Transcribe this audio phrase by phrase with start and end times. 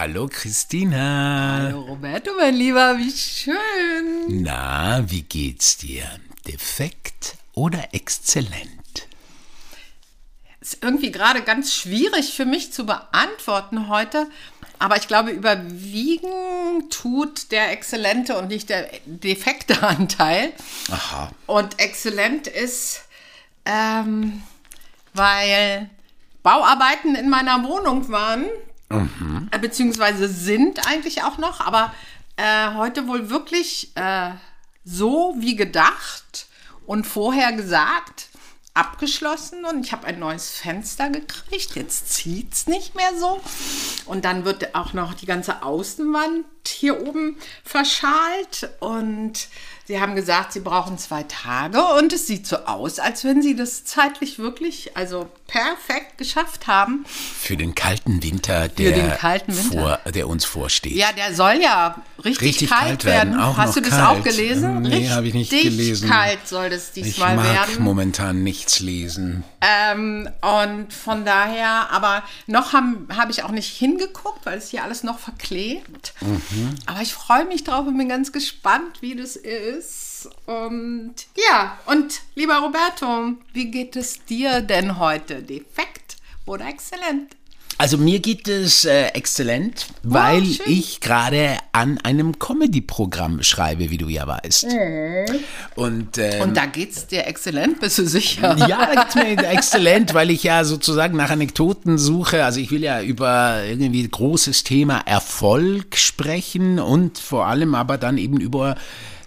[0.00, 1.58] Hallo Christina.
[1.64, 4.42] Hallo Roberto, mein Lieber, wie schön.
[4.42, 6.06] Na, wie geht's dir?
[6.48, 9.06] Defekt oder exzellent?
[10.62, 14.26] Ist irgendwie gerade ganz schwierig für mich zu beantworten heute,
[14.78, 20.54] aber ich glaube, überwiegen tut der exzellente und nicht der defekte Anteil.
[20.90, 21.30] Aha.
[21.44, 23.02] Und exzellent ist,
[23.66, 24.40] ähm,
[25.12, 25.90] weil
[26.42, 28.46] Bauarbeiten in meiner Wohnung waren,
[28.90, 28.96] äh,
[29.58, 31.92] beziehungsweise sind eigentlich auch noch, aber
[32.36, 34.30] äh, heute wohl wirklich äh,
[34.84, 36.46] so wie gedacht
[36.86, 38.28] und vorher gesagt
[38.74, 41.74] abgeschlossen und ich habe ein neues Fenster gekriegt.
[41.74, 43.40] Jetzt zieht es nicht mehr so.
[44.06, 49.48] Und dann wird auch noch die ganze Außenwand hier oben verschalt und
[49.86, 53.56] sie haben gesagt, sie brauchen zwei Tage und es sieht so aus, als wenn sie
[53.56, 57.04] das zeitlich wirklich, also perfekt geschafft haben.
[57.06, 59.98] Für den kalten Winter, der, kalten Winter.
[60.04, 60.92] Vor, der uns vorsteht.
[60.92, 63.56] Ja, der soll ja richtig, Richtig kalt, kalt werden, werden.
[63.56, 64.18] Hast du das kalt.
[64.20, 64.82] auch gelesen?
[64.82, 66.08] Nee, habe ich nicht gelesen.
[66.08, 67.82] kalt soll das ich diesmal mag werden.
[67.82, 69.42] momentan nichts lesen.
[69.60, 74.84] Ähm, und von daher, aber noch habe hab ich auch nicht hingeguckt, weil es hier
[74.84, 76.14] alles noch verklebt.
[76.20, 76.59] Mhm.
[76.86, 80.28] Aber ich freue mich drauf und bin ganz gespannt, wie das ist.
[80.46, 81.14] Und
[81.48, 85.42] ja, und lieber Roberto, wie geht es dir denn heute?
[85.42, 87.36] Defekt oder exzellent?
[87.80, 90.66] Also mir geht es äh, exzellent, weil schön.
[90.66, 94.66] ich gerade an einem Comedy-Programm schreibe, wie du ja weißt.
[95.76, 98.54] Und, ähm, Und da geht's dir exzellent, bist du sicher?
[98.68, 102.44] Ja, da geht's mir exzellent, weil ich ja sozusagen nach Anekdoten suche.
[102.44, 108.18] Also ich will ja über irgendwie großes Thema Erfolg sprechen und vor allem aber dann
[108.18, 108.76] eben über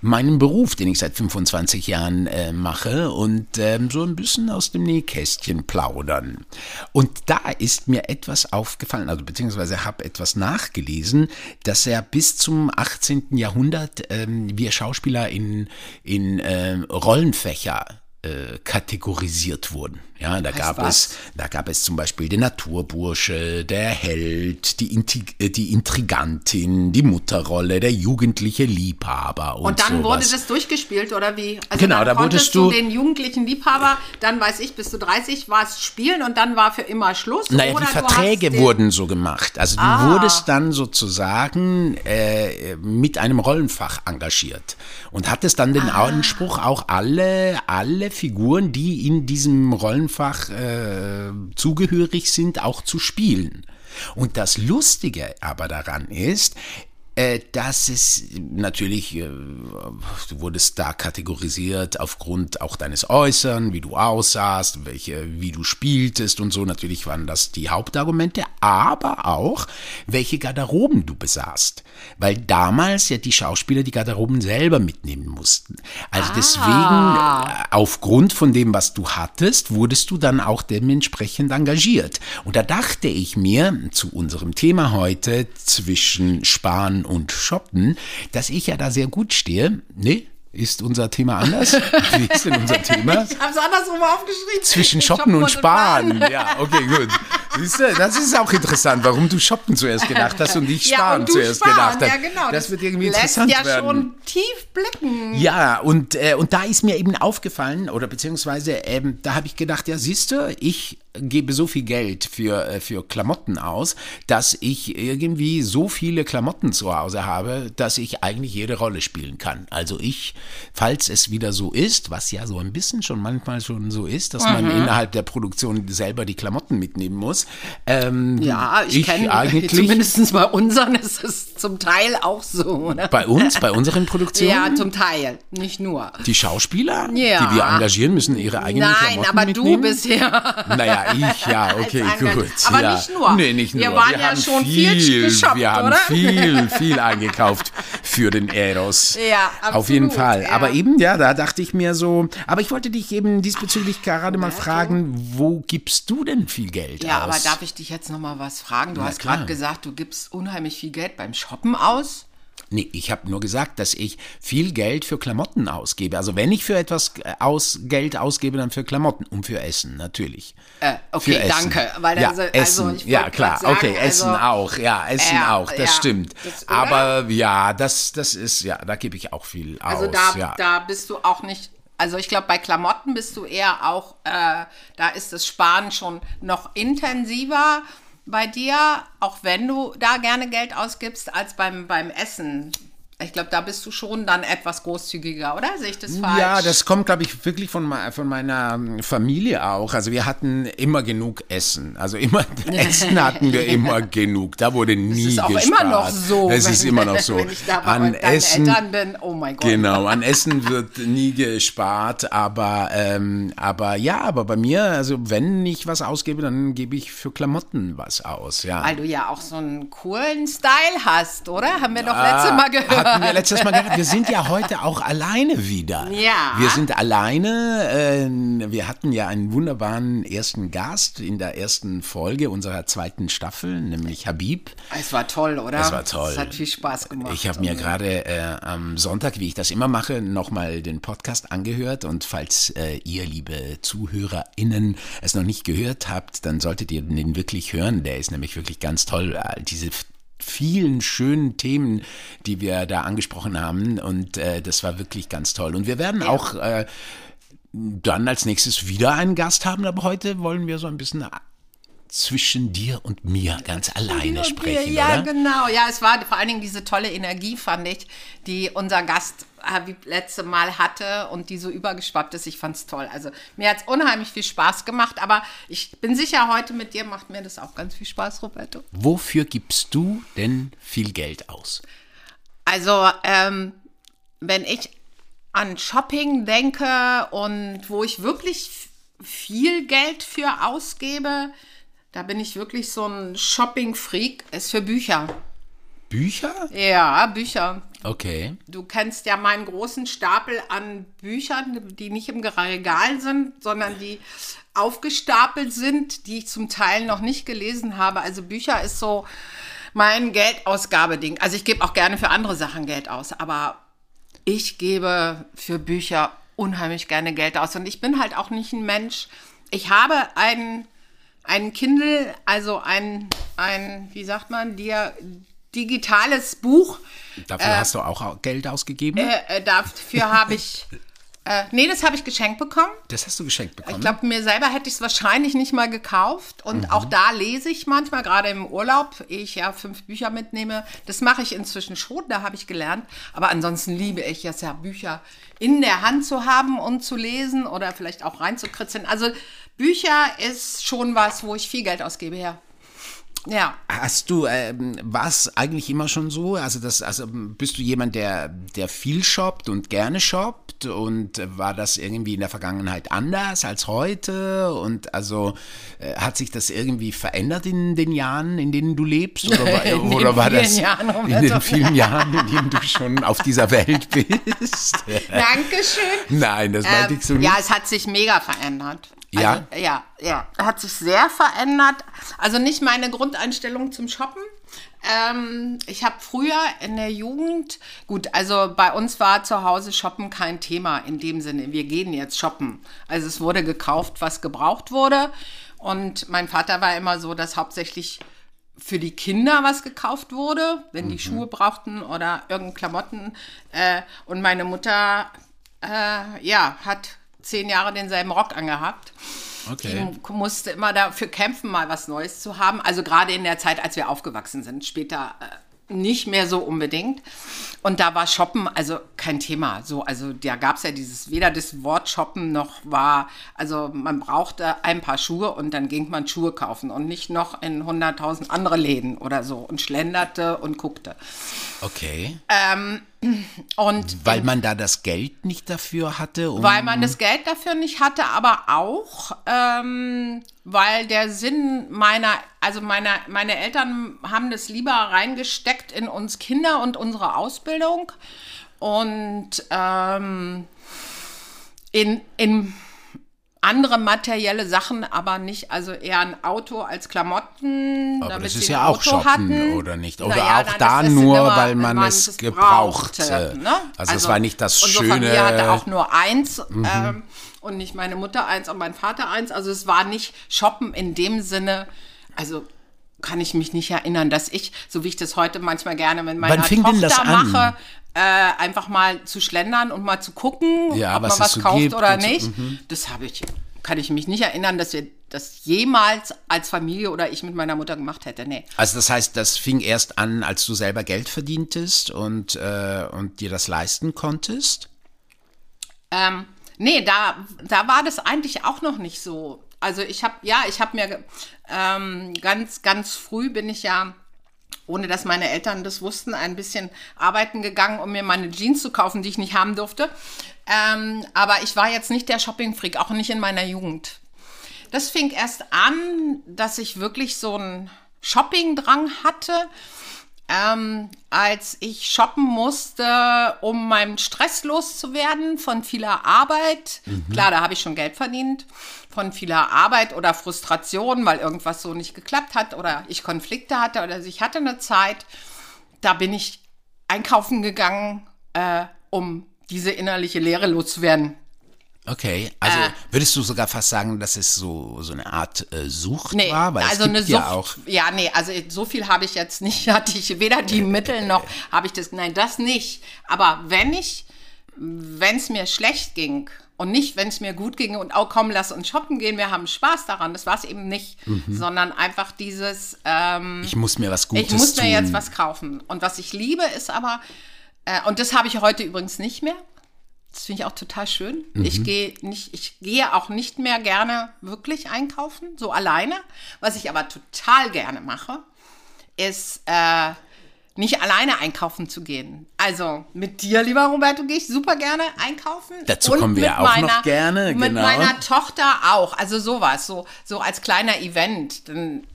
[0.04, 4.72] meinen Beruf, den ich seit 25 Jahren äh, mache und ähm, so ein bisschen aus
[4.72, 6.46] dem Nähkästchen plaudern.
[6.92, 11.30] Und da ist mir etwas aufgefallen, also beziehungsweise habe etwas nachgelesen,
[11.64, 13.38] dass er bis zum 18.
[13.38, 15.70] Jahrhundert ähm, wir Schauspieler in,
[16.04, 17.86] in äh, Rollenfächer
[18.24, 20.02] äh, kategorisiert wurden.
[20.24, 20.96] Ja, da gab was?
[21.08, 26.94] es, da gab es zum Beispiel den Naturbursche, der Held, die, Inti äh, die Intrigantin,
[26.94, 30.04] die Mutterrolle, der jugendliche Liebhaber und, Und dann sowas.
[30.04, 31.60] wurde das durchgespielt, oder wie?
[31.70, 35.84] Also Genau, da wurdest du- den jugendlichen Liebhaber, dann weiß ich, bis du 30 warst,
[35.84, 37.50] spielen und dann war für immer Schluss.
[37.50, 39.60] Naja, die du Verträge wurden so gemacht.
[39.60, 40.14] Also du Ah.
[40.14, 44.78] wurdest dann sozusagen äh, mit einem Rollenfach engagiert
[45.12, 46.06] und hattest dann den Ah.
[46.06, 53.66] Anspruch, auch alle, alle Figuren, die in diesem Rollenfach äh, zugehörig sind, auch zu spielen.
[54.16, 56.56] Und das Lustige aber daran ist,
[57.16, 59.30] äh, dass es natürlich, äh,
[60.30, 66.40] du wurdest da kategorisiert aufgrund auch deines Äußeren, wie du aussahst, welche, wie du spieltest
[66.40, 66.66] und so.
[66.66, 69.68] Natürlich waren das die Hauptargumente, aber auch,
[70.08, 71.84] welche Garderoben du besaßt.
[72.18, 75.76] Weil damals ja die Schauspieler die Garderoben selber mitnehmen mussten.
[76.10, 82.20] Also deswegen, äh, aufgrund von dem, was du hattest, wurdest du dann auch dementsprechend engagiert.
[82.44, 86.44] Und da dachte ich mir, zu unserem Thema heute, zwischen
[87.06, 87.98] Und Shoppen,
[88.32, 89.82] dass ich ja da sehr gut stehe.
[89.96, 91.74] Nee, ist unser Thema anders?
[92.18, 93.26] Wie ist denn unser Thema?
[93.30, 94.62] Ich hab's andersrum aufgeschrieben.
[94.64, 96.24] Zwischen Shoppen und Sparen.
[96.32, 97.10] Ja, okay, gut.
[97.58, 100.98] Siehst du, das ist auch interessant, warum du Shoppen zuerst gedacht hast und ich Ja,
[100.98, 102.24] Sparen und du zuerst sparen, gedacht hast.
[102.24, 102.52] ja genau.
[102.52, 103.86] Das, wird irgendwie lässt interessant ja werden.
[103.86, 105.34] schon tief blicken.
[105.36, 109.56] Ja, und, äh, und da ist mir eben aufgefallen, oder beziehungsweise ähm, da habe ich
[109.56, 113.96] gedacht, ja, siehst du, ich gebe so viel Geld für, äh, für Klamotten aus,
[114.28, 119.38] dass ich irgendwie so viele Klamotten zu Hause habe, dass ich eigentlich jede Rolle spielen
[119.38, 119.68] kann.
[119.70, 120.34] Also ich,
[120.74, 124.34] falls es wieder so ist, was ja so ein bisschen schon manchmal schon so ist,
[124.34, 127.46] dass man innerhalb der Produktion selber die Klamotten mitnehmen muss.
[127.86, 132.92] Ähm, Ja, ich, kenne eigentlich zumindest bei unseren ist es zum Teil auch so.
[132.94, 133.08] Ne?
[133.12, 134.50] bei uns, bei unseren Produktionen.
[134.54, 136.12] Ja, zum Teil, nicht nur.
[136.26, 137.48] die Schauspieler, Ja.
[137.50, 139.82] die wir engagieren, müssen ihre eigenen Nein, Klamotten aber mitnehmen.
[139.82, 140.66] du bisher.
[140.70, 142.04] Naja, ich, ja, okay,
[142.34, 142.48] gut.
[142.68, 142.96] Aber ja.
[142.96, 143.34] nicht nur.
[143.36, 143.84] Nee, nicht nur.
[143.84, 145.96] Wir waren ja haben schon viel geshoppt, Wir haben oder?
[145.98, 149.18] viel, viel eingekauft für den Eros.
[149.30, 150.42] Ja, Auf jeden absolut, Fall.
[150.44, 150.50] ja.
[150.52, 154.38] Aber eben, ja, da dachte ich mir so, aber ich wollte dich eben diesbezüglich gerade
[154.38, 157.24] mal fragen, wo gibst du denn viel Geld Ja, aus?
[157.24, 158.96] aber darf ich dich jetzt noch mal was fragen?
[158.96, 162.26] Du Na hast gerade gesagt, du gibst unheimlich viel Geld beim Shoppen aus.
[162.74, 166.18] Nee, ich habe nur gesagt, dass ich viel Geld für Klamotten ausgebe.
[166.18, 169.96] Also wenn ich für etwas äh, aus, Geld ausgebe, dann für Klamotten und für Essen,
[169.96, 170.56] natürlich.
[170.80, 171.70] Äh, okay, Für Essen.
[171.70, 171.92] danke.
[172.00, 175.56] Weil ja, also, Essen, also ja klar, sagen, okay, Essen also, auch, ja, Essen Ja,
[175.56, 176.34] auch, das ja, stimmt.
[176.44, 176.68] das-?
[176.68, 180.12] Aber ja, das, das ist, ja, da gebe ich auch viel Also aus.
[180.12, 180.56] da, ja.
[180.58, 181.70] da bist du auch nicht.
[181.98, 184.66] Also ich glaube, bei Klamotten bist du eher auch, äh,
[184.96, 187.84] da ist das Sparen schon noch intensiver.
[188.26, 192.72] Bei dir, auch wenn du da gerne Geld ausgibst, als beim, beim Essen.
[193.24, 195.70] Ich glaube, da bist du schon dann etwas großzügiger, oder?
[195.80, 196.40] Sehe ich das falsch?
[196.40, 199.94] Ja, das kommt, glaube ich, wirklich von, von meiner ähm, Familie auch.
[199.94, 201.98] Also wir hatten immer genug Essen.
[201.98, 204.58] Also immer Essen hatten wir immer genug.
[204.58, 205.82] Da wurde nie Das ist auch gespart.
[205.82, 206.50] immer noch so.
[206.50, 207.38] Es ist immer noch so.
[207.38, 209.70] Wenn ich da An Essen Eltern bin, oh mein Gott.
[209.70, 215.66] Genau, an Essen wird nie gespart, aber, ähm, aber ja, aber bei mir, also wenn
[215.66, 218.84] ich was ausgebe, dann gebe ich für Klamotten was aus, ja.
[218.84, 221.82] Weil du ja auch so einen coolen Style hast, oder?
[221.82, 223.13] Haben wir doch letztes Mal gehört.
[223.14, 223.96] Hatten wir letztes Mal gehört.
[223.96, 226.10] Wir sind ja heute auch alleine wieder.
[226.12, 226.54] Ja.
[226.58, 227.88] Wir sind alleine.
[227.92, 233.80] Äh, wir hatten ja einen wunderbaren ersten Gast in der ersten Folge unserer zweiten Staffel,
[233.82, 234.72] nämlich Habib.
[235.00, 235.80] Es war toll, oder?
[235.80, 236.32] Es war toll.
[236.32, 237.34] Es hat viel Spaß gemacht.
[237.36, 241.52] Ich habe mir gerade äh, am Sonntag, wie ich das immer mache, nochmal den Podcast
[241.52, 242.06] angehört.
[242.06, 247.36] Und falls äh, ihr, liebe ZuhörerInnen, es noch nicht gehört habt, dann solltet ihr den
[247.36, 248.02] wirklich hören.
[248.02, 249.40] Der ist nämlich wirklich ganz toll.
[249.60, 249.92] Diese
[250.44, 252.02] vielen schönen Themen,
[252.46, 254.00] die wir da angesprochen haben.
[254.00, 255.76] Und äh, das war wirklich ganz toll.
[255.76, 256.86] Und wir werden auch äh,
[257.72, 259.86] dann als nächstes wieder einen Gast haben.
[259.86, 261.26] Aber heute wollen wir so ein bisschen
[262.14, 265.24] zwischen dir und mir ganz alleine sprechen, ja, oder?
[265.24, 265.68] genau.
[265.68, 268.08] Ja, es war vor allen Dingen diese tolle Energie, fand ich,
[268.46, 272.46] die unser Gast Habib letzte Mal hatte und die so übergeschwappt ist.
[272.48, 273.10] Ich fand's toll.
[273.12, 277.30] Also mir hat's unheimlich viel Spaß gemacht, aber ich bin sicher, heute mit dir macht
[277.30, 278.84] mir das auch ganz viel Spaß, Roberto.
[278.92, 281.82] Wofür gibst du denn viel Geld aus?
[282.66, 283.74] Also, ähm,
[284.40, 284.90] wenn ich
[285.52, 288.90] an Shopping denke und wo ich wirklich
[289.22, 291.52] viel Geld für ausgebe,
[292.12, 295.28] da bin ich wirklich so ein Shopping-Freak, ist für Bücher.
[296.14, 296.54] Bücher?
[296.72, 297.82] Ja, Bücher.
[298.04, 298.56] Okay.
[298.68, 304.20] Du kennst ja meinen großen Stapel an Büchern, die nicht im Regal sind, sondern die
[304.76, 308.22] aufgestapelt sind, die ich zum Teil noch nicht gelesen habe.
[308.22, 309.26] Also Bücher ist so
[309.94, 311.40] mein Geldausgabeding.
[311.40, 313.78] Also ich gebe auch gerne für andere Sachen Geld aus, aber
[314.46, 317.76] ich gebe für Bücher unheimlich gerne Geld aus.
[317.76, 319.30] Und ich bin halt auch nicht ein Mensch.
[319.72, 320.88] Ich habe ein,
[321.44, 325.16] ein Kindle, also ein, ein, wie sagt man, dir,
[325.76, 327.00] digitales Buch.
[327.48, 329.18] Dafür hast du auch Geld ausgegeben?
[329.18, 330.86] Äh, äh, dafür habe ich.
[331.46, 332.92] Äh, nee, das habe ich geschenkt bekommen.
[333.10, 333.98] das hast du geschenkt bekommen?
[333.98, 336.66] Ich glaube, mir selber hätte ich es wahrscheinlich nicht mal gekauft.
[336.66, 340.86] Und auch da lese ich manchmal, gerade im Urlaub, ehe ich ja fünf Bücher mitnehme.
[341.06, 343.06] Das mache ich inzwischen schon, da habe ich gelernt.
[343.34, 345.22] Aber ansonsten liebe ich es ja, Bücher
[345.60, 349.06] in der Hand zu haben und zu lesen oder vielleicht auch reinzukritzeln.
[349.06, 349.28] Also
[349.76, 352.58] Bücher ist schon was, wo ich viel Geld ausgebe, ja.
[353.46, 353.74] Ja.
[353.90, 356.56] Hast du, ähm, war es eigentlich immer schon so?
[356.56, 360.86] Also, das, also bist du jemand, der, der viel shoppt und gerne shoppt?
[360.86, 364.74] Und war das irgendwie in der Vergangenheit anders als heute?
[364.74, 365.54] Und also
[366.00, 369.48] äh, hat sich das irgendwie verändert in den Jahren, in denen du lebst?
[369.48, 371.48] Oder war, In den oder war vielen das Jahren, in Roberto.
[371.48, 374.96] den vielen Jahren, in denen du schon auf dieser Welt bist?
[375.30, 376.04] Dankeschön.
[376.30, 377.44] Nein, das meinte Ähm, ich so nicht.
[377.46, 379.10] ja, es hat sich mega verändert.
[379.36, 380.04] Also, ja, ja.
[380.58, 381.98] Hat sich sehr verändert.
[382.38, 384.42] Also nicht meine Grundeinstellung zum Shoppen.
[385.04, 390.30] Ähm, ich habe früher in der Jugend, gut, also bei uns war zu Hause Shoppen
[390.30, 392.82] kein Thema in dem Sinne, wir gehen jetzt shoppen.
[393.08, 395.30] Also es wurde gekauft, was gebraucht wurde.
[395.78, 398.22] Und mein Vater war immer so, dass hauptsächlich
[398.78, 403.34] für die Kinder was gekauft wurde, wenn die Schuhe brauchten oder irgendein Klamotten.
[403.72, 405.30] Äh, und meine Mutter,
[405.82, 409.12] äh, ja, hat zehn Jahre denselben Rock angehabt.
[409.72, 410.12] Okay.
[410.12, 412.82] Die musste immer dafür kämpfen, mal was Neues zu haben.
[412.82, 414.86] Also gerade in der Zeit, als wir aufgewachsen sind.
[414.86, 415.46] Später äh,
[415.90, 417.22] nicht mehr so unbedingt.
[417.82, 419.82] Und da war Shoppen also kein Thema.
[419.84, 424.22] So, also da gab es ja dieses, weder das Wort Shoppen noch war, also man
[424.22, 428.50] brauchte ein paar Schuhe und dann ging man Schuhe kaufen und nicht noch in 100.000
[428.50, 431.16] andere Läden oder so und schlenderte und guckte.
[431.82, 432.38] Okay.
[433.76, 436.52] Und Weil man da das Geld nicht dafür hatte?
[436.52, 442.34] Um Weil man das Geld dafür nicht hatte, aber auch, ähm, weil der Sinn meiner,
[442.60, 448.12] also meiner, meine Eltern haben das lieber reingesteckt in uns Kinder und unsere Ausbildung
[448.80, 450.68] und ähm,
[451.92, 452.74] in, in
[453.64, 458.20] andere materielle Sachen, aber nicht, also eher ein Auto als Klamotten.
[458.22, 459.74] Aber damit das sie ist ein ja auch Auto Shoppen, hatten.
[459.74, 460.22] oder nicht?
[460.22, 463.54] Oder Naja, auch nein, da nur, immer, weil man es es gebrauchte.
[463.62, 463.72] ne?
[463.98, 466.86] Also es war nicht das unsere schöne- Familie hatte auch nur eins Mhm.
[466.94, 467.24] ähm,
[467.62, 469.52] und nicht meine Mutter eins und mein Vater eins.
[469.52, 471.88] Also es war nicht Shoppen in dem Sinne,
[472.36, 472.66] also
[473.24, 476.38] kann ich mich nicht erinnern, dass ich, so wie ich das heute manchmal gerne mit
[476.38, 477.76] meiner Tochter mache,
[478.14, 478.20] äh,
[478.60, 481.96] einfach mal zu schlendern und mal zu gucken, Ja, ob was man was kauft gibt
[481.96, 482.52] oder und so, nicht.
[482.90, 483.42] Das habe ich,
[483.82, 487.76] kann ich mich nicht erinnern, dass wir das jemals als Familie oder ich mit meiner
[487.76, 488.46] Mutter gemacht hätte.
[488.46, 488.66] Nee.
[488.78, 493.40] Also das heißt, das fing erst an, als du selber Geld verdientest und, äh, und
[493.40, 494.90] dir das leisten konntest?
[496.12, 496.46] Ähm,
[496.78, 499.63] nee, da, da war das eigentlich auch noch nicht so.
[499.84, 501.24] Also ich habe, ja, ich habe mir
[501.70, 504.14] ähm, ganz, ganz früh bin ich ja
[504.86, 508.92] ohne dass meine Eltern das wussten, ein bisschen arbeiten gegangen, um mir meine Jeans zu
[508.92, 510.10] kaufen, die ich nicht haben durfte.
[510.68, 514.20] Ähm, aber ich war jetzt nicht der Shopping-Freak, auch nicht in meiner Jugend.
[514.92, 517.90] Das fing erst an, dass ich wirklich so einen
[518.22, 519.54] Shopping-Drang hatte
[520.54, 527.02] ähm, als ich shoppen musste, um meinen Stress loszuwerden von vieler Arbeit.
[527.06, 527.26] Mhm.
[527.32, 528.68] Klar, da habe ich schon Geld verdient.
[529.10, 534.04] Von vieler Arbeit oder Frustration, weil irgendwas so nicht geklappt hat oder ich Konflikte hatte
[534.04, 535.26] oder ich hatte eine Zeit.
[536.02, 536.62] Da bin ich
[537.08, 541.36] einkaufen gegangen, äh, um diese innerliche Leere loszuwerden.
[542.06, 545.88] Okay, also äh, würdest du sogar fast sagen, dass es so, so eine Art äh,
[545.88, 546.74] Sucht nee, war?
[546.74, 547.76] Weil also es gibt eine Sucht, ja auch.
[547.86, 551.46] Ja, nee, also so viel habe ich jetzt nicht, hatte ich weder die Mittel noch
[551.72, 553.04] habe ich das, nein, das nicht.
[553.28, 554.26] Aber wenn ich,
[554.76, 558.30] wenn es mir schlecht ging und nicht, wenn es mir gut ging und auch oh,
[558.30, 561.44] komm, lass uns shoppen gehen, wir haben Spaß daran, das war es eben nicht, mhm.
[561.48, 564.92] sondern einfach dieses, ähm, ich muss mir was Gutes Ich muss mir tun.
[564.92, 565.80] jetzt was kaufen.
[565.88, 567.22] Und was ich liebe, ist aber,
[567.86, 569.56] äh, und das habe ich heute übrigens nicht mehr,
[570.34, 571.46] das finde ich auch total schön.
[571.54, 571.66] Mhm.
[571.66, 576.16] Ich gehe nicht, ich gehe auch nicht mehr gerne wirklich einkaufen, so alleine.
[576.60, 578.40] Was ich aber total gerne mache,
[579.16, 580.10] ist äh,
[580.76, 582.48] nicht alleine einkaufen zu gehen.
[582.58, 585.76] Also mit dir, lieber Roberto, gehe ich super gerne einkaufen.
[585.86, 587.54] Dazu kommen wir auch meiner, noch gerne.
[587.54, 587.84] Mit genau.
[587.84, 589.16] meiner Tochter auch.
[589.16, 591.62] Also sowas, so, so als kleiner Event.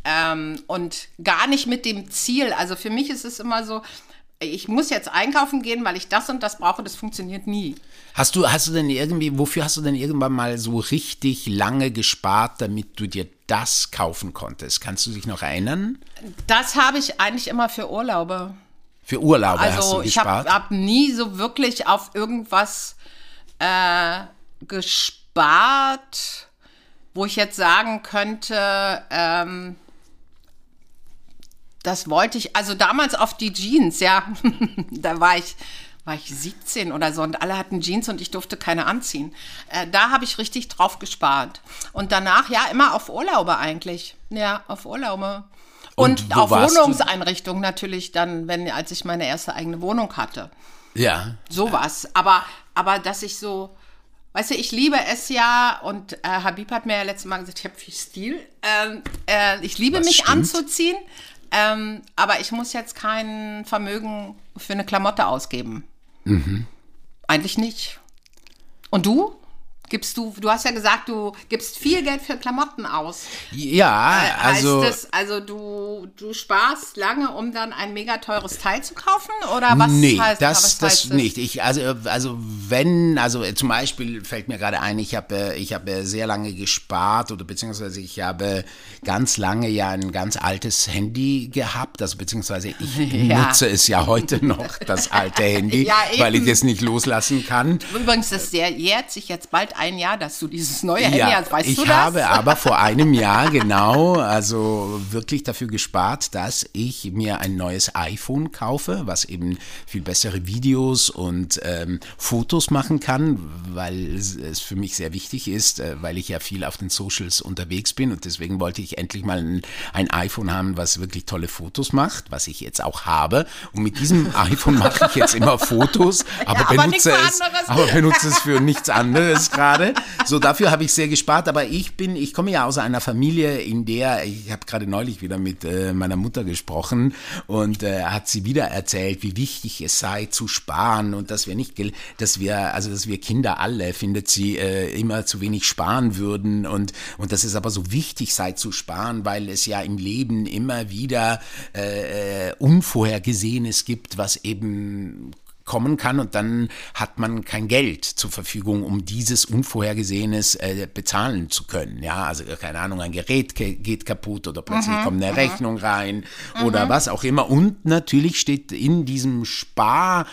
[0.04, 2.52] Ähm, und gar nicht mit dem Ziel.
[2.52, 3.82] Also für mich ist es immer so,
[4.40, 7.74] ich muss jetzt einkaufen gehen, weil ich das und das brauche, das funktioniert nie.
[8.14, 11.90] Hast du, hast du denn irgendwie, wofür hast du denn irgendwann mal so richtig lange
[11.90, 14.80] gespart, damit du dir das kaufen konntest?
[14.80, 15.98] Kannst du dich noch erinnern?
[16.46, 18.54] Das habe ich eigentlich immer für Urlaube.
[19.02, 20.26] Für Urlaube also, hast du gespart?
[20.26, 22.96] Also ich habe hab nie so wirklich auf irgendwas
[23.58, 24.20] äh,
[24.66, 26.48] gespart,
[27.14, 29.76] wo ich jetzt sagen könnte, ähm,
[31.82, 34.24] das wollte ich, also damals auf die Jeans, ja,
[34.90, 35.56] da war ich,
[36.04, 39.34] war ich 17 oder so und alle hatten Jeans und ich durfte keine anziehen.
[39.68, 41.60] Äh, da habe ich richtig drauf gespart.
[41.92, 44.16] Und danach, ja, immer auf Urlaube eigentlich.
[44.30, 45.44] Ja, auf Urlaube.
[45.94, 50.50] Und, und auf Wohnungseinrichtungen natürlich dann, wenn, als ich meine erste eigene Wohnung hatte.
[50.94, 51.34] Ja.
[51.50, 52.08] Sowas.
[52.14, 52.44] Aber,
[52.74, 53.76] aber dass ich so,
[54.34, 57.58] Weißt du, ich liebe es ja und äh, Habib hat mir ja letztes Mal gesagt,
[57.58, 58.46] ich habe viel Stil.
[58.62, 60.30] Ähm, äh, ich liebe Was mich stimmt?
[60.30, 60.96] anzuziehen,
[61.50, 65.84] ähm, aber ich muss jetzt kein Vermögen für eine Klamotte ausgeben.
[66.24, 66.66] Mhm.
[67.26, 68.00] Eigentlich nicht.
[68.90, 69.37] Und du?
[69.88, 73.22] Gibst du, du hast ja gesagt, du gibst viel Geld für Klamotten aus.
[73.52, 74.82] Ja, äh, also.
[74.82, 79.32] Das, also du, du sparst lange, um dann ein mega teures Teil zu kaufen?
[79.56, 80.64] Oder was nee, heißt das?
[80.64, 81.38] Was das heißt nicht.
[81.38, 86.04] Ich, also, also wenn, also zum Beispiel fällt mir gerade ein, ich habe ich habe
[86.04, 88.64] sehr lange gespart oder beziehungsweise ich habe
[89.04, 93.46] ganz lange ja ein ganz altes Handy gehabt, also beziehungsweise ich ja.
[93.46, 97.78] nutze es ja heute noch, das alte Handy, ja, weil ich es nicht loslassen kann.
[97.94, 101.52] Übrigens, das jährt sich jetzt bald ein Jahr, dass du dieses neue Handy ja, hast.
[101.52, 101.90] Weißt ich du das?
[101.90, 107.56] Ich habe aber vor einem Jahr genau, also wirklich dafür gespart, dass ich mir ein
[107.56, 114.60] neues iPhone kaufe, was eben viel bessere Videos und ähm, Fotos machen kann, weil es
[114.60, 118.12] für mich sehr wichtig ist, äh, weil ich ja viel auf den Socials unterwegs bin
[118.12, 122.30] und deswegen wollte ich endlich mal ein, ein iPhone haben, was wirklich tolle Fotos macht,
[122.30, 123.46] was ich jetzt auch habe.
[123.72, 127.86] Und mit diesem iPhone mache ich jetzt immer Fotos, aber, ja, aber benutze es, aber
[127.86, 129.94] benutze es für nichts anderes gerade gerade.
[130.26, 131.48] So, dafür habe ich sehr gespart.
[131.48, 135.22] Aber ich bin, ich komme ja aus einer Familie, in der, ich habe gerade neulich
[135.22, 137.14] wieder mit äh, meiner Mutter gesprochen
[137.46, 141.54] und äh, hat sie wieder erzählt, wie wichtig es sei zu sparen und dass wir
[141.54, 141.74] nicht,
[142.18, 146.66] dass wir, also dass wir Kinder alle, findet sie, äh, immer zu wenig sparen würden
[146.66, 150.46] und, und dass es aber so wichtig sei zu sparen, weil es ja im Leben
[150.46, 151.40] immer wieder
[151.74, 155.32] äh, äh Unvorhergesehenes gibt, was eben
[155.68, 161.50] kommen kann und dann hat man kein Geld zur Verfügung, um dieses Unvorhergesehenes äh, bezahlen
[161.50, 162.02] zu können.
[162.02, 165.38] Ja, also keine Ahnung, ein Gerät geht kaputt oder plötzlich mhm, kommt eine mhm.
[165.38, 166.24] Rechnung rein
[166.64, 166.88] oder mhm.
[166.88, 167.50] was auch immer.
[167.50, 170.26] Und natürlich steht in diesem Spar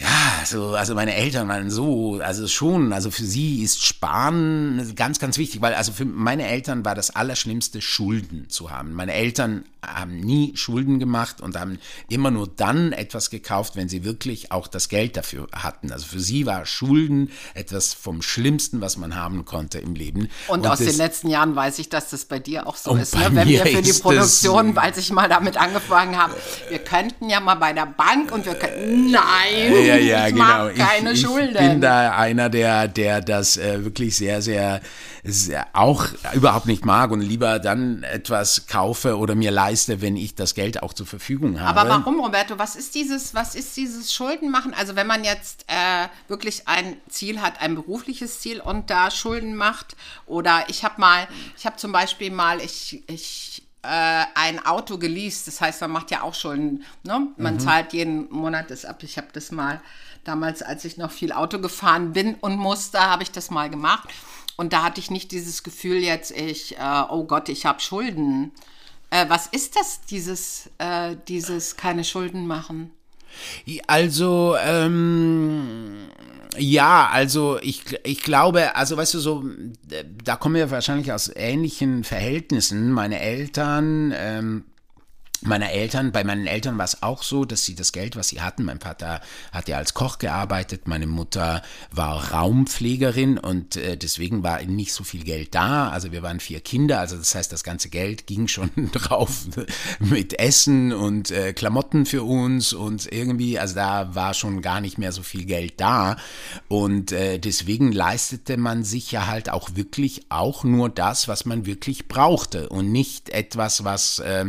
[0.00, 5.18] Ja, so, also meine Eltern waren so, also schon, also für sie ist Sparen ganz,
[5.18, 8.92] ganz wichtig, weil also für meine Eltern war das Allerschlimmste, Schulden zu haben.
[8.92, 11.78] Meine Eltern haben nie Schulden gemacht und haben
[12.08, 15.92] immer nur dann etwas gekauft, wenn sie wirklich auch das Geld dafür hatten.
[15.92, 20.28] Also für sie war Schulden etwas vom Schlimmsten, was man haben konnte im Leben.
[20.46, 23.16] Und, und aus den letzten Jahren weiß ich, dass das bei dir auch so ist.
[23.16, 23.30] Ne?
[23.32, 26.36] Wenn wir für die Produktion, als ich mal damit angefangen habe,
[26.68, 30.70] wir könnten ja mal bei der Bank und wir könnten, nein ja, ja, genau.
[30.76, 31.54] keine ich, Schulden.
[31.54, 34.80] Ich bin da einer, der, der das äh, wirklich sehr, sehr,
[35.24, 40.34] sehr auch überhaupt nicht mag und lieber dann etwas kaufe oder mir leiste, wenn ich
[40.34, 41.78] das Geld auch zur Verfügung habe.
[41.78, 42.58] Aber warum, Roberto?
[42.58, 44.74] Was ist dieses, was ist dieses Schuldenmachen?
[44.74, 49.56] Also wenn man jetzt äh, wirklich ein Ziel hat, ein berufliches Ziel und da Schulden
[49.56, 53.47] macht oder ich habe mal, ich habe zum Beispiel mal, ich, ich
[53.88, 55.48] äh, ein Auto geleast.
[55.48, 57.28] Das heißt, man macht ja auch schon, ne?
[57.36, 57.60] man mhm.
[57.60, 59.02] zahlt jeden Monat das ab.
[59.02, 59.80] Ich habe das mal
[60.24, 64.08] damals, als ich noch viel Auto gefahren bin und musste, habe ich das mal gemacht.
[64.56, 68.52] Und da hatte ich nicht dieses Gefühl jetzt, ich, äh, oh Gott, ich habe Schulden.
[69.10, 72.90] Äh, was ist das, dieses, äh, dieses keine Schulden machen?
[73.86, 76.08] Also, ähm,
[76.56, 79.44] ja, also ich, ich glaube, also weißt du so,
[80.24, 82.92] da kommen wir wahrscheinlich aus ähnlichen Verhältnissen.
[82.92, 84.64] Meine Eltern, ähm,
[85.42, 88.40] meiner Eltern, bei meinen Eltern war es auch so, dass sie das Geld, was sie
[88.40, 89.20] hatten, mein Vater
[89.52, 95.04] hat ja als Koch gearbeitet, meine Mutter war Raumpflegerin und äh, deswegen war nicht so
[95.04, 95.90] viel Geld da.
[95.90, 99.46] Also wir waren vier Kinder, also das heißt, das ganze Geld ging schon drauf
[100.00, 104.98] mit Essen und äh, Klamotten für uns und irgendwie, also da war schon gar nicht
[104.98, 106.16] mehr so viel Geld da
[106.66, 111.66] und äh, deswegen leistete man sich ja halt auch wirklich auch nur das, was man
[111.66, 114.46] wirklich brauchte und nicht etwas, was äh,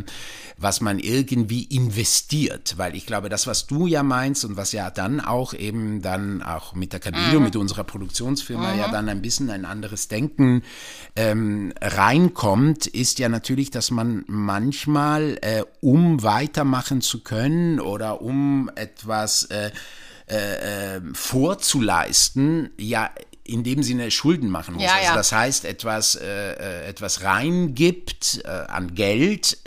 [0.80, 2.76] was man irgendwie investiert.
[2.78, 6.42] Weil ich glaube, das, was du ja meinst und was ja dann auch eben dann
[6.42, 7.46] auch mit der Cabilo, mhm.
[7.46, 8.80] mit unserer Produktionsfirma mhm.
[8.80, 10.64] ja dann ein bisschen ein anderes Denken
[11.18, 18.72] ähm, reinkommt, ist ja natürlich, dass man manchmal, äh, um weitermachen zu können oder um
[18.76, 19.72] etwas äh,
[20.28, 23.10] äh, ähm, vorzuleisten, ja
[23.44, 24.84] in dem Sinne Schulden machen muss.
[24.84, 25.16] Ja, also ja.
[25.16, 29.58] das heißt, etwas, äh, äh etwas reingibt äh, an Geld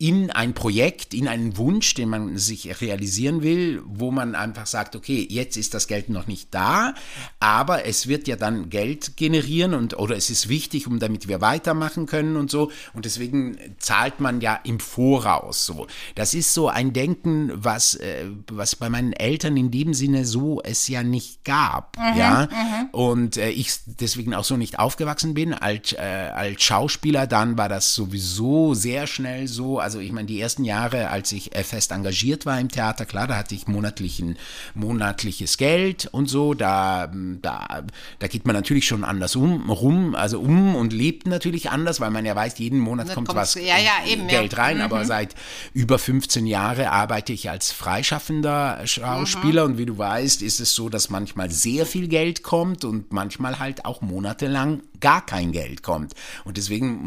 [0.00, 4.96] in ein Projekt, in einen Wunsch, den man sich realisieren will, wo man einfach sagt,
[4.96, 6.94] okay, jetzt ist das Geld noch nicht da,
[7.38, 11.42] aber es wird ja dann Geld generieren und oder es ist wichtig, um damit wir
[11.42, 15.86] weitermachen können und so und deswegen zahlt man ja im Voraus so.
[16.14, 20.62] Das ist so ein Denken, was äh, was bei meinen Eltern in dem Sinne so
[20.62, 22.88] es ja nicht gab, mhm, ja mhm.
[22.92, 27.68] und äh, ich deswegen auch so nicht aufgewachsen bin als äh, als Schauspieler, dann war
[27.68, 29.78] das sowieso sehr schnell so.
[29.78, 33.26] Also ich meine, die ersten Jahre, als ich äh, fest engagiert war im Theater, klar,
[33.26, 34.36] da hatte ich monatlichen,
[34.74, 36.54] monatliches Geld und so.
[36.54, 37.10] Da,
[37.42, 37.82] da,
[38.18, 42.10] da geht man natürlich schon anders um, rum, also um und lebt natürlich anders, weil
[42.10, 44.76] man ja weiß, jeden Monat Das kommt was ja, ja, eben, Geld rein.
[44.76, 44.82] Mhm.
[44.82, 45.34] Aber seit
[45.72, 50.88] über 15 Jahren arbeite ich als freischaffender Schauspieler und wie du weißt, ist es so,
[50.88, 56.14] dass manchmal sehr viel Geld kommt und manchmal halt auch monatelang gar kein Geld kommt.
[56.44, 56.98] Und deswegen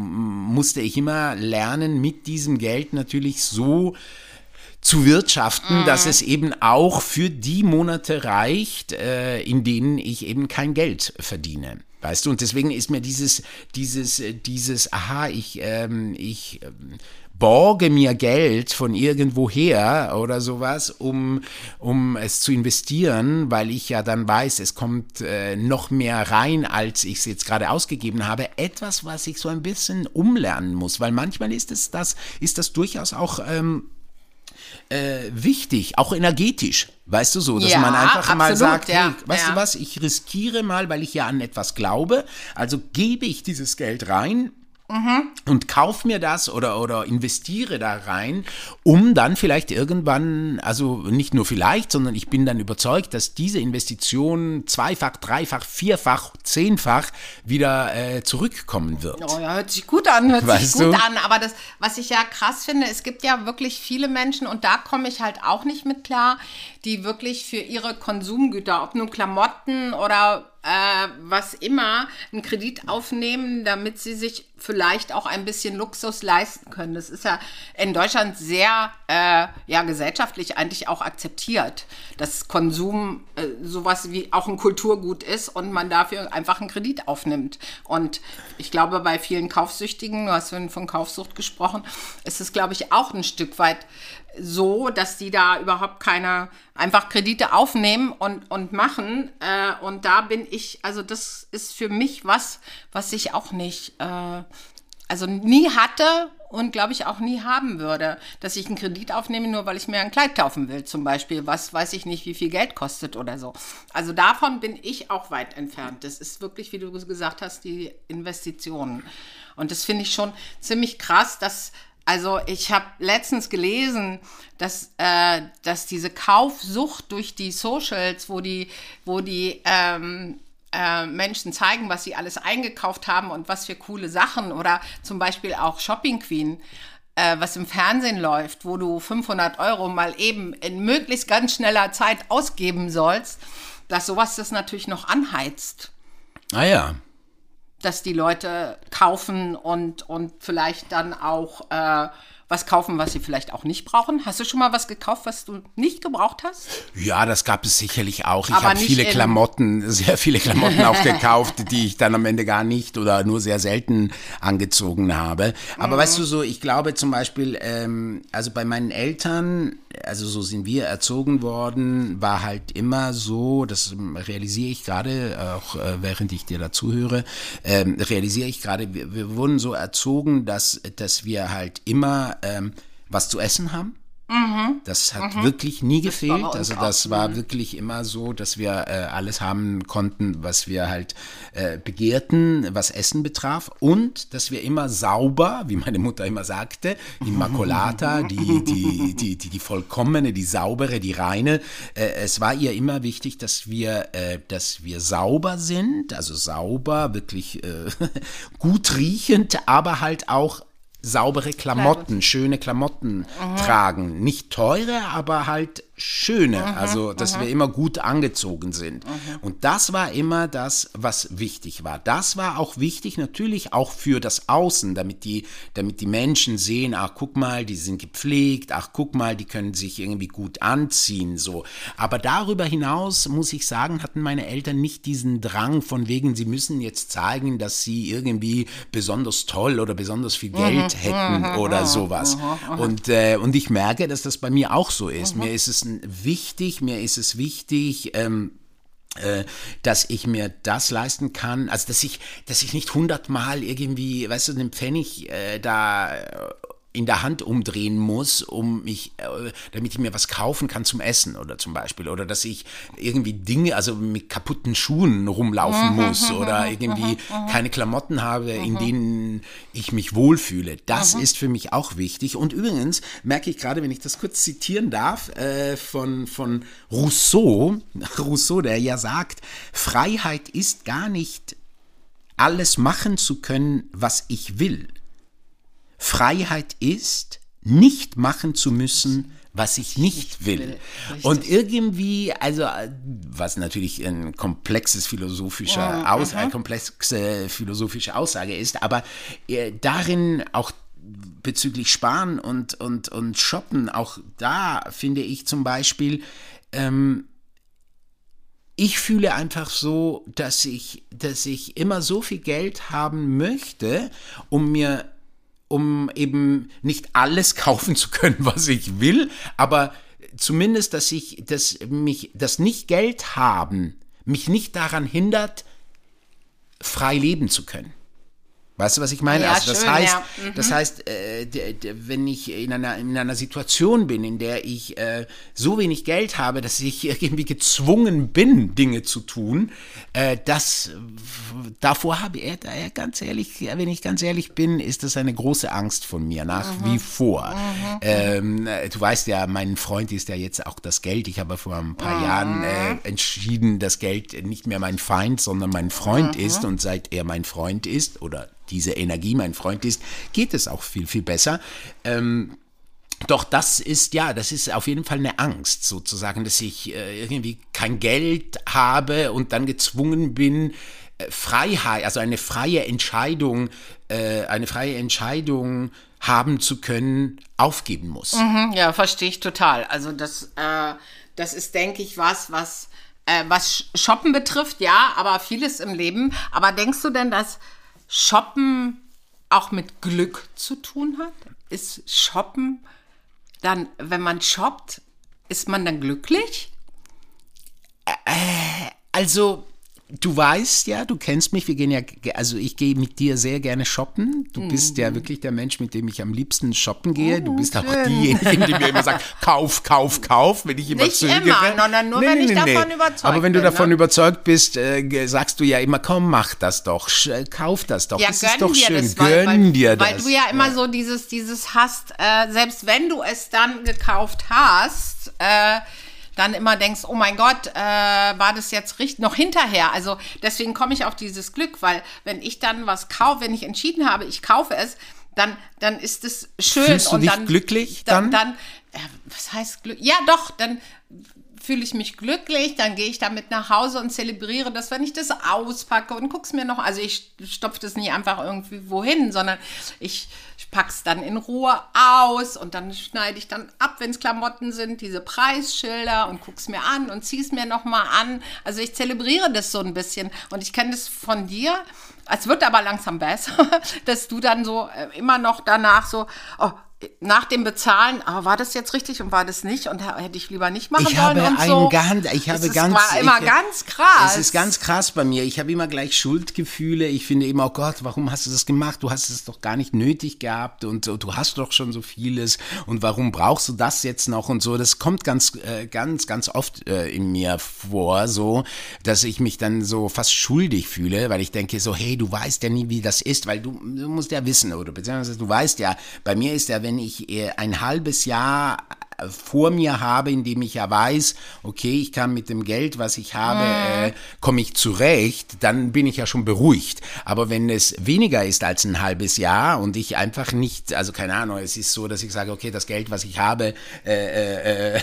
[0.54, 3.96] musste ich immer lernen, mit diesem Geld natürlich so
[4.82, 10.48] zu wirtschaften, dass es eben auch für die Monate reicht, äh, in denen ich eben
[10.48, 11.80] kein Geld verdiene.
[12.02, 13.44] Weißt du, und deswegen ist mir dieses,
[13.76, 16.98] dieses, äh, dieses, aha, ich, ähm, ich ähm,
[17.34, 21.42] borge mir Geld von irgendwoher oder sowas, um,
[21.80, 26.66] um es zu investieren, weil ich ja dann weiß, es kommt äh, noch mehr rein,
[26.66, 28.50] als ich es jetzt gerade ausgegeben habe.
[28.58, 32.72] Etwas, was ich so ein bisschen umlernen muss, weil manchmal ist es das, ist das
[32.72, 33.90] durchaus auch ähm,
[34.90, 36.90] äh, wichtig, auch energetisch.
[37.08, 39.50] Weißt du so, dass Ja, man einfach mal absolut, sagt, ja, hey, weißt ja.
[39.52, 43.76] du was, ich riskiere mal, weil ich ja an etwas glaube, also gebe ich dieses
[43.76, 44.52] Geld rein
[45.46, 48.46] und kauf mir das oder, oder investiere da rein,
[48.84, 53.60] um dann vielleicht irgendwann, also nicht nur vielleicht, sondern ich bin dann überzeugt, dass diese
[53.60, 57.10] Investition zweifach, dreifach, vierfach, zehnfach
[57.44, 59.22] wieder äh, zurückkommen wird.
[59.22, 61.04] Oh ja, hört sich gut an, hört Weißt sich gut du?
[61.04, 61.18] an.
[61.24, 64.78] Aber das, was ich ja krass finde, es gibt ja wirklich viele Menschen, und da
[64.78, 66.38] komme ich halt auch nicht mit klar,
[66.86, 73.66] die wirklich für ihre Konsumgüter, ob nun Klamotten oder äh, was immer, einen Kredit aufnehmen,
[73.66, 76.94] damit sie sich vielleicht auch ein bisschen Luxus leisten können.
[76.94, 77.38] Das ist ja
[77.78, 84.48] in Deutschland sehr, äh, ja, gesellschaftlich eigentlich auch akzeptiert, dass Konsum äh, sowas wie auch
[84.48, 87.60] ein Kulturgut ist und man dafür einfach einen Kredit aufnimmt.
[87.84, 88.22] Und
[88.58, 91.84] ich glaube, bei vielen Kaufsüchtigen, du hast von Kaufsucht gesprochen,
[92.24, 93.86] ist es, glaube ich, auch ein Stück weit
[94.40, 99.32] so, dass die da überhaupt keine einfach Kredite aufnehmen und, und machen.
[99.40, 102.60] Äh, und da bin ich, also das ist für mich was,
[102.92, 104.44] was ich auch nicht, äh,
[105.08, 109.48] also nie hatte und glaube ich auch nie haben würde, dass ich einen Kredit aufnehme,
[109.48, 112.36] nur weil ich mir ein Kleid kaufen will, zum Beispiel, was weiß ich nicht, wie
[112.36, 113.54] viel Geld kostet oder so.
[113.92, 116.04] Also davon bin ich auch weit entfernt.
[116.04, 119.04] Das ist wirklich, wie du gesagt hast, die Investitionen.
[119.56, 121.72] Und das finde ich schon ziemlich krass, dass
[122.06, 124.20] also ich habe letztens gelesen,
[124.58, 128.70] dass, äh, dass diese Kaufsucht durch die Socials, wo die,
[129.06, 130.40] wo die ähm,
[130.74, 135.18] äh, Menschen zeigen, was sie alles eingekauft haben und was für coole Sachen oder zum
[135.18, 136.62] Beispiel auch Shopping Queen,
[137.16, 141.94] äh, was im Fernsehen läuft, wo du 500 Euro mal eben in möglichst ganz schneller
[141.94, 143.40] Zeit ausgeben sollst,
[143.88, 145.92] dass sowas das natürlich noch anheizt.
[146.52, 146.96] Ah ja
[147.86, 152.08] dass die Leute kaufen und, und vielleicht dann auch äh,
[152.50, 154.26] was kaufen, was sie vielleicht auch nicht brauchen.
[154.26, 156.68] Hast du schon mal was gekauft, was du nicht gebraucht hast?
[156.96, 158.50] Ja, das gab es sicherlich auch.
[158.50, 162.64] Ich habe viele Klamotten, sehr viele Klamotten auch gekauft, die ich dann am Ende gar
[162.64, 165.54] nicht oder nur sehr selten angezogen habe.
[165.78, 166.00] Aber mhm.
[166.00, 170.66] weißt du so, ich glaube zum Beispiel, ähm, also bei meinen Eltern also so sind
[170.66, 176.46] wir erzogen worden, war halt immer so, das realisiere ich gerade, auch äh, während ich
[176.46, 177.24] dir dazu höre,
[177.64, 182.74] ähm, realisiere ich gerade, wir, wir, wurden so erzogen, dass, dass wir halt immer ähm,
[183.10, 183.96] was zu essen haben
[184.30, 184.82] Mhm.
[184.86, 185.44] Das hat mhm.
[185.44, 186.44] wirklich nie gefehlt.
[186.44, 187.36] Das also das war mhm.
[187.36, 191.14] wirklich immer so, dass wir äh, alles haben konnten, was wir halt
[191.54, 193.70] äh, begehrten, was Essen betraf.
[193.80, 199.50] Und dass wir immer sauber, wie meine Mutter immer sagte, Immaculata, die, die, die, die,
[199.50, 201.62] die vollkommene, die saubere, die reine.
[201.94, 207.14] Äh, es war ihr immer wichtig, dass wir, äh, dass wir sauber sind, also sauber,
[207.14, 207.86] wirklich äh,
[208.58, 210.66] gut riechend, aber halt auch
[211.04, 213.58] saubere Klamotten, schöne Klamotten mhm.
[213.58, 214.24] tragen.
[214.24, 217.42] Nicht teure, aber halt Schöne, mhm, also dass mhm.
[217.42, 219.06] wir immer gut angezogen sind.
[219.06, 219.12] Mhm.
[219.42, 222.00] Und das war immer das, was wichtig war.
[222.00, 226.96] Das war auch wichtig natürlich auch für das Außen, damit die, damit die Menschen sehen,
[226.96, 231.38] ach guck mal, die sind gepflegt, ach guck mal, die können sich irgendwie gut anziehen,
[231.38, 231.64] so.
[231.96, 236.46] Aber darüber hinaus, muss ich sagen, hatten meine Eltern nicht diesen Drang von wegen, sie
[236.46, 241.60] müssen jetzt zeigen, dass sie irgendwie besonders toll oder besonders viel Geld mhm, hätten mhm,
[241.60, 242.36] oder sowas.
[242.80, 245.36] Und, äh, und ich merke, dass das bei mir auch so ist.
[245.36, 248.52] Mir ist es wichtig, mir ist es wichtig, ähm,
[249.16, 249.44] äh,
[249.84, 254.48] dass ich mir das leisten kann, also dass ich, dass ich nicht hundertmal irgendwie, weißt
[254.48, 256.16] du, einen Pfennig äh, da
[256.94, 261.02] in der Hand umdrehen muss, um mich, äh, damit ich mir was kaufen kann zum
[261.02, 262.08] Essen oder zum Beispiel.
[262.08, 262.66] Oder dass ich
[262.98, 267.18] irgendwie Dinge, also mit kaputten Schuhen rumlaufen mhm, muss mhm, oder mhm, irgendwie
[267.50, 269.42] keine Klamotten habe, in denen
[269.74, 270.78] ich mich wohlfühle.
[270.86, 272.36] Das ist für mich auch wichtig.
[272.36, 277.78] Und übrigens merke ich gerade, wenn ich das kurz zitieren darf, äh, von, von Rousseau,
[278.20, 281.56] Rousseau, der ja sagt, Freiheit ist gar nicht
[282.38, 284.88] alles machen zu können, was ich will
[285.98, 290.78] Freiheit ist, nicht machen zu müssen, was ich nicht will.
[291.22, 292.68] Und irgendwie, also
[293.30, 296.06] was natürlich ein komplexes philosophischer mhm.
[296.06, 299.04] Aus, eine komplexe philosophische Aussage ist, aber
[299.48, 300.72] äh, darin auch
[301.44, 306.24] bezüglich Sparen und, und, und Shoppen, auch da finde ich zum Beispiel,
[306.72, 307.26] ähm,
[308.76, 314.10] ich fühle einfach so, dass ich, dass ich immer so viel Geld haben möchte,
[314.50, 315.13] um mir
[315.68, 319.94] um eben nicht alles kaufen zu können, was ich will, aber
[320.38, 325.66] zumindest, dass ich, dass mich, das nicht Geld haben, mich nicht daran hindert,
[326.82, 327.94] frei leben zu können.
[328.76, 329.44] Weißt du, was ich meine?
[329.44, 330.46] Ja, also das, schön, heißt, ja.
[330.46, 330.54] mhm.
[330.56, 331.48] das heißt, äh,
[331.94, 336.40] wenn ich in einer, in einer Situation bin, in der ich äh, so wenig Geld
[336.40, 339.72] habe, dass ich irgendwie gezwungen bin, Dinge zu tun,
[340.14, 340.90] äh, das
[341.82, 345.72] davor habe ich, äh, ganz ehrlich, wenn ich ganz ehrlich bin, ist das eine große
[345.72, 346.94] Angst von mir, nach mhm.
[346.94, 347.54] wie vor.
[347.54, 348.00] Mhm.
[348.02, 351.28] Ähm, du weißt ja, mein Freund ist ja jetzt auch das Geld.
[351.28, 355.70] Ich habe vor ein paar Jahren äh, entschieden, dass Geld nicht mehr mein Feind, sondern
[355.70, 356.46] mein Freund mhm.
[356.46, 356.66] ist.
[356.66, 360.02] Und seit er mein Freund ist, oder diese Energie mein Freund ist,
[360.34, 361.60] geht es auch viel, viel besser.
[362.04, 362.58] Ähm,
[363.28, 367.22] doch das ist ja, das ist auf jeden Fall eine Angst sozusagen, dass ich äh,
[367.22, 370.74] irgendwie kein Geld habe und dann gezwungen bin,
[371.20, 373.70] äh, Freiheit, also eine freie Entscheidung,
[374.10, 378.34] äh, eine freie Entscheidung haben zu können, aufgeben muss.
[378.34, 379.84] Mhm, ja, verstehe ich total.
[379.86, 380.94] Also das, äh,
[381.36, 382.90] das ist, denke ich, was, was,
[383.26, 386.34] äh, was Shoppen betrifft, ja, aber vieles im Leben.
[386.52, 387.60] Aber denkst du denn, dass
[388.16, 389.02] Shoppen
[389.50, 391.34] auch mit Glück zu tun hat?
[391.70, 392.86] Ist Shoppen
[393.64, 395.02] dann, wenn man shoppt,
[395.50, 396.72] ist man dann glücklich?
[399.12, 399.66] Also,
[400.20, 402.02] du weißt ja, du kennst mich, wir gehen ja,
[402.36, 404.48] also ich gehe mit dir sehr gerne shoppen.
[404.54, 407.42] Du bist ja wirklich der Mensch, mit dem ich am liebsten shoppen gehe.
[407.42, 411.18] Du bist auch diejenige, die mir immer sagt, kauf, kauf, kauf, wenn ich immer Nicht
[411.18, 411.42] zögere.
[411.42, 413.96] immer, sondern nur, wenn ich davon überzeugt Aber wenn du bin, davon ne?
[413.96, 418.20] überzeugt bist, äh, sagst du ja immer, komm, mach das doch, äh, kauf das doch.
[418.20, 420.08] Ja, das ist doch schön, das, weil, gönn weil, dir das.
[420.08, 424.46] weil du ja immer so dieses, dieses hast, äh, selbst wenn du es dann gekauft
[424.50, 425.80] hast, äh,
[426.36, 429.92] dann immer denkst, oh mein Gott, äh, war das jetzt richtig, noch hinterher.
[429.94, 433.64] Also deswegen komme ich auf dieses Glück, weil wenn ich dann was kaufe, wenn ich
[433.64, 434.98] entschieden habe, ich kaufe es,
[435.36, 436.86] dann, dann ist es schön.
[436.86, 438.56] Fühlst du und dich dann, glücklich Dann, dann?
[438.92, 439.98] dann äh, was heißt Glück?
[440.00, 440.80] Ja, doch, dann
[441.64, 445.14] fühle ich mich glücklich, dann gehe ich damit nach Hause und zelebriere das, wenn ich
[445.14, 449.58] das auspacke und guck's mir noch, also ich stopfe das nicht einfach irgendwie wohin, sondern
[450.02, 450.28] ich
[450.74, 455.02] pack's dann in Ruhe aus und dann schneide ich dann ab, wenn es Klamotten sind,
[455.02, 458.44] diese Preisschilder und guck's mir an und zieh's mir noch mal an.
[458.64, 461.76] Also ich zelebriere das so ein bisschen und ich kenne das von dir.
[462.30, 463.70] Es wird aber langsam besser,
[464.06, 466.26] dass du dann so äh, immer noch danach so,
[466.58, 466.72] oh,
[467.20, 470.50] nach dem Bezahlen, aber war das jetzt richtig und war das nicht und hätte ich
[470.50, 471.90] lieber nicht machen Ich sollen habe und so.
[471.90, 474.34] ganz, ich habe das ist, ganz, war immer ich, ganz krass.
[474.34, 475.44] Es ist ganz krass bei mir.
[475.44, 477.08] Ich habe immer gleich Schuldgefühle.
[477.08, 479.02] Ich finde immer, oh Gott, warum hast du das gemacht?
[479.02, 482.02] Du hast es doch gar nicht nötig gehabt und, und du hast doch schon so
[482.02, 484.78] vieles und warum brauchst du das jetzt noch und so.
[484.78, 488.64] Das kommt ganz, äh, ganz, ganz oft äh, in mir vor, so,
[489.04, 492.64] dass ich mich dann so fast schuldig fühle, weil ich denke so, hey, du weißt
[492.64, 495.80] ja nie, wie das ist, weil du, du musst ja wissen oder beziehungsweise du weißt
[495.80, 498.78] ja, bei mir ist ja, wenn ich äh, ein halbes Jahr
[499.30, 503.36] vor mir habe, indem ich ja weiß, okay, ich kann mit dem Geld, was ich
[503.36, 503.64] habe,
[504.08, 507.02] äh, komme ich zurecht, dann bin ich ja schon beruhigt.
[507.26, 511.36] Aber wenn es weniger ist als ein halbes Jahr und ich einfach nicht, also keine
[511.36, 513.74] Ahnung, es ist so, dass ich sage, okay, das Geld, was ich habe,
[514.06, 515.00] äh, äh,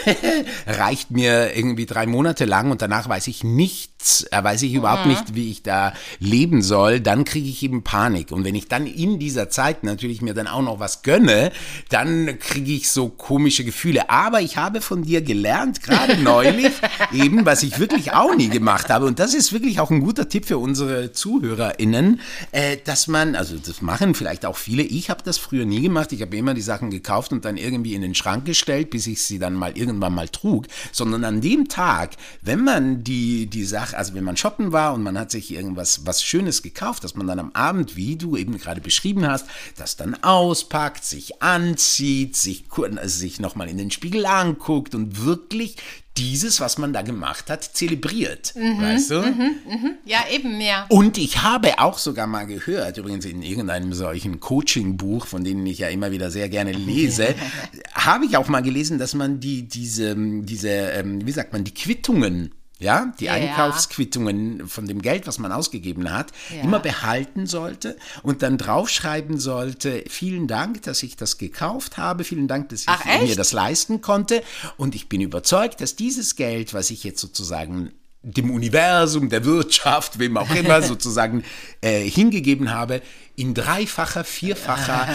[0.66, 5.06] reicht mir irgendwie drei Monate lang und danach weiß ich nichts, äh, weiß ich überhaupt
[5.06, 8.32] nicht, wie ich da leben soll, dann kriege ich eben Panik.
[8.32, 11.52] Und wenn ich dann in dieser Zeit natürlich mir dann auch noch was gönne,
[11.88, 13.99] dann kriege ich so komische Gefühle.
[14.08, 16.72] Aber ich habe von dir gelernt, gerade neulich,
[17.12, 19.06] eben, was ich wirklich auch nie gemacht habe.
[19.06, 22.20] Und das ist wirklich auch ein guter Tipp für unsere ZuhörerInnen,
[22.52, 26.12] äh, dass man, also das machen vielleicht auch viele, ich habe das früher nie gemacht.
[26.12, 29.22] Ich habe immer die Sachen gekauft und dann irgendwie in den Schrank gestellt, bis ich
[29.22, 30.66] sie dann mal irgendwann mal trug.
[30.92, 35.02] Sondern an dem Tag, wenn man die, die Sache, also wenn man shoppen war und
[35.02, 38.58] man hat sich irgendwas was Schönes gekauft, dass man dann am Abend, wie du eben
[38.58, 44.26] gerade beschrieben hast, das dann auspackt, sich anzieht, sich, also sich nochmal in den Spiegel
[44.26, 45.76] anguckt und wirklich
[46.16, 48.54] dieses, was man da gemacht hat, zelebriert.
[48.54, 49.34] weißt du?
[50.04, 50.86] ja, eben mehr.
[50.88, 55.78] Und ich habe auch sogar mal gehört, übrigens in irgendeinem solchen Coaching-Buch, von denen ich
[55.78, 57.34] ja immer wieder sehr gerne lese,
[57.94, 61.74] habe ich auch mal gelesen, dass man die, diese, diese, ähm, wie sagt man, die
[61.74, 63.34] Quittungen, ja, die Ja.
[63.34, 66.62] Einkaufsquittungen von dem Geld, was man ausgegeben hat, Ja.
[66.62, 72.48] immer behalten sollte und dann draufschreiben sollte, vielen Dank, dass ich das gekauft habe, vielen
[72.48, 74.42] Dank, dass ich Ach, mir das leisten konnte
[74.76, 80.18] und ich bin überzeugt, dass dieses Geld, was ich jetzt sozusagen dem Universum, der Wirtschaft,
[80.18, 81.42] wem auch immer sozusagen
[81.80, 83.00] äh, hingegeben habe,
[83.40, 85.08] in dreifacher, vierfacher,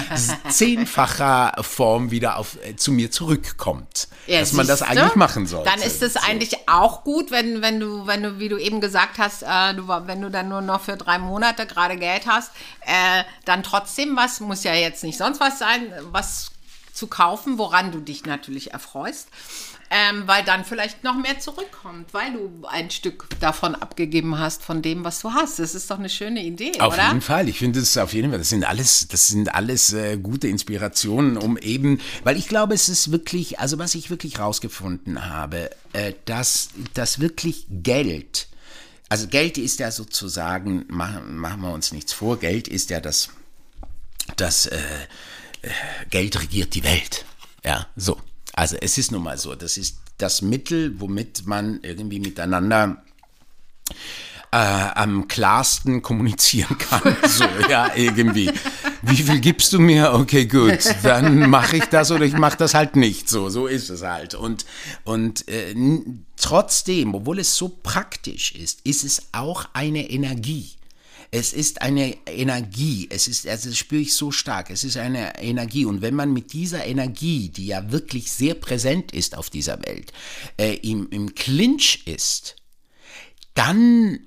[0.49, 4.07] zehnfacher Form wieder auf, äh, zu mir zurückkommt.
[4.25, 4.97] Ja, dass man das siehste?
[4.97, 5.69] eigentlich machen sollte.
[5.69, 6.19] Dann ist es So.
[6.21, 9.87] eigentlich auch gut, wenn, wenn du, wenn du, wie du eben gesagt hast, äh, du,
[9.87, 14.39] wenn du dann nur noch für drei Monate gerade Geld hast, äh, dann trotzdem was,
[14.39, 16.51] muss ja jetzt nicht sonst was sein, was
[16.93, 19.27] zu kaufen, woran du dich natürlich erfreust.
[19.91, 24.81] Ähm, weil dann vielleicht noch mehr zurückkommt, weil du ein Stück davon abgegeben hast, von
[24.81, 25.59] dem, was du hast.
[25.59, 27.07] Das ist doch eine schöne Idee, Auf oder?
[27.07, 27.47] jeden Fall.
[27.49, 28.39] Ich finde es auf jeden Fall.
[28.39, 32.89] Das sind alles, das sind alles äh, gute Inspirationen, um eben, weil ich glaube, es
[32.89, 38.47] ist wirklich, also was ich wirklich rausgefunden habe, äh, dass, dass wirklich Geld,
[39.09, 43.29] also Geld ist ja sozusagen, machen, machen wir uns nichts vor, Geld ist ja das,
[44.35, 44.77] das äh,
[45.61, 45.69] äh,
[46.09, 47.25] Geld regiert die Welt.
[47.63, 48.17] Ja, so.
[48.55, 49.53] Also es ist nun mal so.
[49.53, 53.03] Das ist das Mittel, womit man irgendwie miteinander
[54.51, 57.17] äh, am klarsten kommunizieren kann.
[57.27, 58.49] So, ja, irgendwie.
[59.01, 60.13] Wie viel gibst du mir?
[60.13, 63.29] Okay, gut, dann mache ich das oder ich mache das halt nicht.
[63.29, 64.35] So, so ist es halt.
[64.35, 64.65] Und,
[65.03, 65.75] und äh,
[66.37, 70.71] trotzdem, obwohl es so praktisch ist, ist es auch eine Energie.
[71.37, 75.37] Es ist eine Energie, es ist, also das spüre ich so stark, es ist eine
[75.37, 75.83] Energie.
[75.83, 80.13] Und wenn man mit dieser Energie, die ja wirklich sehr präsent ist auf dieser Welt,
[80.55, 82.55] äh, im, im Clinch ist,
[83.53, 84.21] dann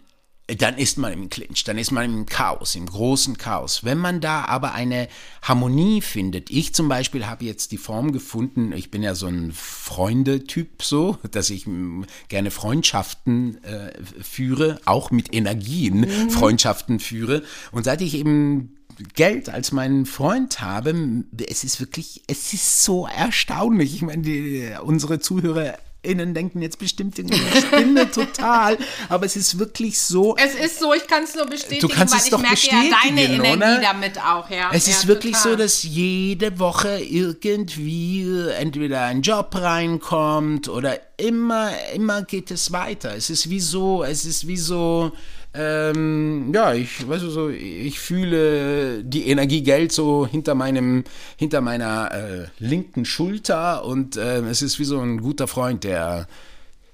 [0.56, 3.84] dann ist man im Clinch, dann ist man im Chaos, im großen Chaos.
[3.84, 5.08] Wenn man da aber eine
[5.42, 9.52] Harmonie findet, ich zum Beispiel habe jetzt die Form gefunden, ich bin ja so ein
[9.52, 16.30] Freundetyp so, dass ich mm, gerne Freundschaften äh, führe, auch mit Energien mhm.
[16.30, 17.42] Freundschaften führe.
[17.70, 18.74] Und seit ich eben
[19.14, 23.94] Geld als meinen Freund habe, es ist wirklich, es ist so erstaunlich.
[23.94, 27.26] Ich meine, die, unsere Zuhörer Innen denken jetzt bestimmt, ich
[27.58, 30.36] spinne total, aber es ist wirklich so.
[30.36, 32.54] Es ist so, ich kann es nur bestätigen, du kannst weil es ich doch merke
[32.54, 33.80] bestätigen, ja deine Energie oder?
[33.80, 34.70] damit auch, ja.
[34.72, 35.52] Es ja, ist wirklich total.
[35.52, 43.16] so, dass jede Woche irgendwie entweder ein Job reinkommt oder immer, immer geht es weiter.
[43.16, 45.10] Es ist wie so, es ist wie so,
[45.54, 51.04] ähm, ja, ich, weißt du, so, ich fühle die Energie Geld so hinter meinem,
[51.36, 56.28] hinter meiner äh, linken Schulter und äh, es ist wie so ein guter Freund, der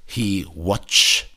[0.07, 1.29] he watch,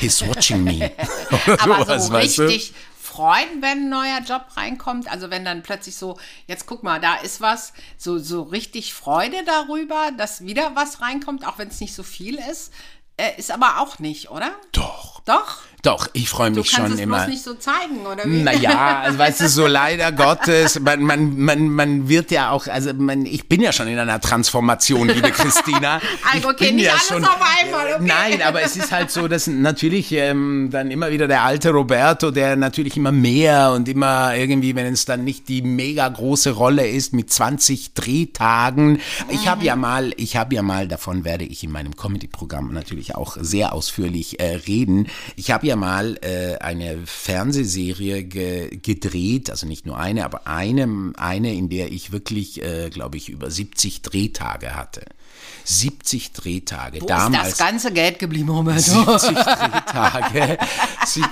[0.00, 0.90] he's watching me.
[1.58, 2.42] Aber Sowas, so weißt du?
[2.44, 2.74] richtig
[3.16, 5.10] freuen, wenn ein neuer Job reinkommt.
[5.10, 9.36] Also wenn dann plötzlich so, jetzt guck mal, da ist was, so, so richtig Freude
[9.46, 12.72] darüber, dass wieder was reinkommt, auch wenn es nicht so viel ist,
[13.16, 14.54] äh, ist aber auch nicht, oder?
[14.72, 15.20] Doch.
[15.24, 15.62] Doch?
[15.86, 17.18] Doch, ich freue Du mich schon es immer.
[17.18, 18.42] bloß nicht so zeigen, oder wie?
[18.42, 22.92] Naja, also weißt du, so leider Gottes, man, man, man, man wird ja auch, also
[22.94, 26.00] man, ich bin ja schon in einer Transformation, liebe Christina.
[26.32, 28.04] Also, Ich okay, nicht ja alles schon, auf einmal, okay.
[28.04, 32.32] Nein, aber es ist halt so, dass natürlich ähm, dann immer wieder der alte Roberto,
[32.32, 36.86] der natürlich immer mehr und immer irgendwie, wenn es dann nicht die mega große Rolle
[36.88, 39.00] ist mit 20 Drehtagen.
[39.28, 43.14] Ich habe ja mal, ich habe ja mal, davon werde ich in meinem Comedy-Programm natürlich
[43.14, 45.08] auch sehr ausführlich äh, reden.
[45.36, 51.12] Ich habe ja mal äh, eine Fernsehserie ge gedreht, also nicht nur eine, aber eine,
[51.16, 55.02] eine in der ich wirklich, äh, glaube ich, über 70 Drehtage hatte.
[55.64, 57.02] 70 Drehtage.
[57.02, 59.18] Wo Damals ist das ganze Geld geblieben, Roberto?
[59.18, 60.58] 70 Drehtage.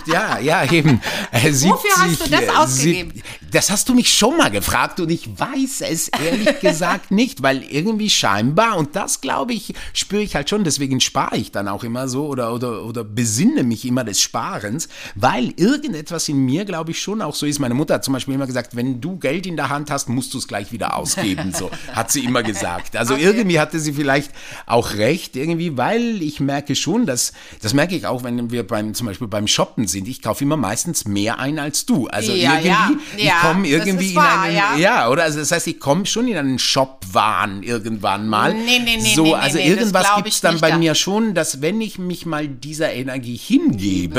[0.07, 1.00] Ja, ja, eben.
[1.33, 3.22] Äh, 70, Wofür hast du das äh, ausgegeben?
[3.50, 7.62] Das hast du mich schon mal gefragt und ich weiß es ehrlich gesagt nicht, weil
[7.64, 11.83] irgendwie scheinbar, und das glaube ich, spüre ich halt schon, deswegen spare ich dann auch
[11.83, 16.90] immer so oder, oder, oder besinne mich immer des Sparens, weil irgendetwas in mir, glaube
[16.90, 17.61] ich, schon auch so ist.
[17.61, 20.35] Meine Mutter hat zum Beispiel immer gesagt, wenn du Geld in der Hand hast, musst
[20.35, 21.53] du es gleich wieder ausgeben.
[21.57, 22.97] So hat sie immer gesagt.
[22.97, 24.33] Also irgendwie hatte sie vielleicht
[24.66, 28.94] auch recht, irgendwie, weil ich merke schon, dass, das merke ich auch, wenn wir beim,
[28.94, 30.09] zum Beispiel beim Shoppen sind.
[30.09, 32.09] Ich kaufe immer meistens mehr ein als du.
[32.09, 32.90] Also Ja, irgendwie, ja.
[33.16, 34.77] ich Ja, komme irgendwie in wahr, einen, ja.
[34.77, 35.23] ja, oder?
[35.23, 38.53] Also das heißt, ich komme schon in einen Shop-Wahn irgendwann mal.
[38.53, 40.79] Nee, nee, nee, So, nee, also nee, irgendwas gibt es dann bei da.
[40.79, 44.13] mir schon, dass wenn ich mich mal dieser Energie hingebe,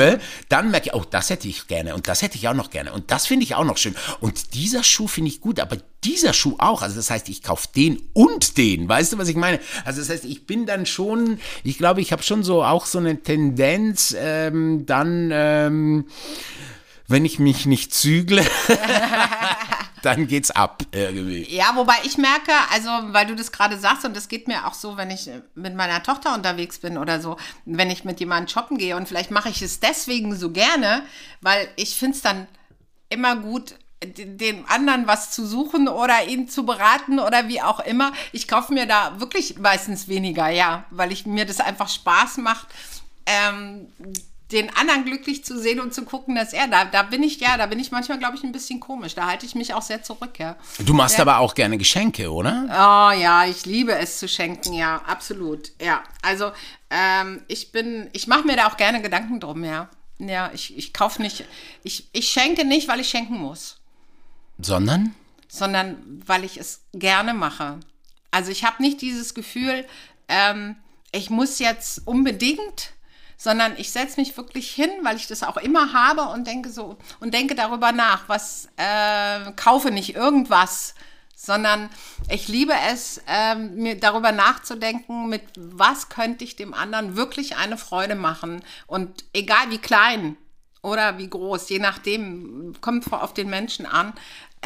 [0.48, 2.92] dann merke ich, oh, das hätte ich gerne und das hätte ich auch noch gerne
[2.92, 6.32] und das finde ich auch noch schön und dieser Schuh finde ich gut, aber dieser
[6.32, 6.82] Schuh auch.
[6.82, 8.88] Also das heißt, ich kaufe den und den.
[8.88, 9.60] Weißt du, was ich meine?
[9.84, 12.98] Also das heißt, ich bin dann schon, ich glaube, ich habe schon so auch so
[12.98, 16.06] eine Tendenz, ähm, dann, ähm,
[17.08, 18.44] wenn ich mich nicht zügle,
[20.06, 21.42] dann geht's ab irgendwie.
[21.54, 24.74] Ja, wobei ich merke, also weil du das gerade sagst und das geht mir auch
[24.74, 28.78] so, wenn ich mit meiner Tochter unterwegs bin oder so, wenn ich mit jemandem shoppen
[28.78, 31.02] gehe und vielleicht mache ich es deswegen so gerne,
[31.40, 32.46] weil ich finde es dann
[33.08, 37.80] immer gut, d- dem anderen was zu suchen oder ihn zu beraten oder wie auch
[37.80, 38.12] immer.
[38.32, 42.68] Ich kaufe mir da wirklich meistens weniger, ja, weil ich mir das einfach Spaß macht.
[43.26, 43.88] Ähm,
[44.52, 47.56] den anderen glücklich zu sehen und zu gucken, dass er da, da bin ich ja,
[47.56, 49.14] da bin ich manchmal, glaube ich, ein bisschen komisch.
[49.14, 50.56] Da halte ich mich auch sehr zurück, ja.
[50.78, 52.64] Du machst aber auch gerne Geschenke, oder?
[52.68, 55.72] Oh ja, ich liebe es zu schenken, ja, absolut.
[55.82, 56.52] Ja, also
[56.90, 59.88] ähm, ich bin, ich mache mir da auch gerne Gedanken drum, ja.
[60.18, 61.44] Ja, ich, ich kaufe nicht,
[61.82, 63.78] ich, ich schenke nicht, weil ich schenken muss,
[64.58, 65.14] Sondern?
[65.48, 67.80] sondern weil ich es gerne mache.
[68.30, 69.84] Also ich habe nicht dieses Gefühl,
[70.28, 70.76] ähm,
[71.12, 72.92] ich muss jetzt unbedingt,
[73.36, 76.96] sondern ich setze mich wirklich hin, weil ich das auch immer habe und denke so
[77.20, 80.94] und denke darüber nach, was äh, kaufe nicht irgendwas,
[81.34, 81.90] sondern
[82.30, 87.76] ich liebe es, ähm, mir darüber nachzudenken, mit was könnte ich dem anderen wirklich eine
[87.76, 90.36] Freude machen und egal wie klein
[90.86, 94.12] oder wie groß, je nachdem, kommt auf den Menschen an.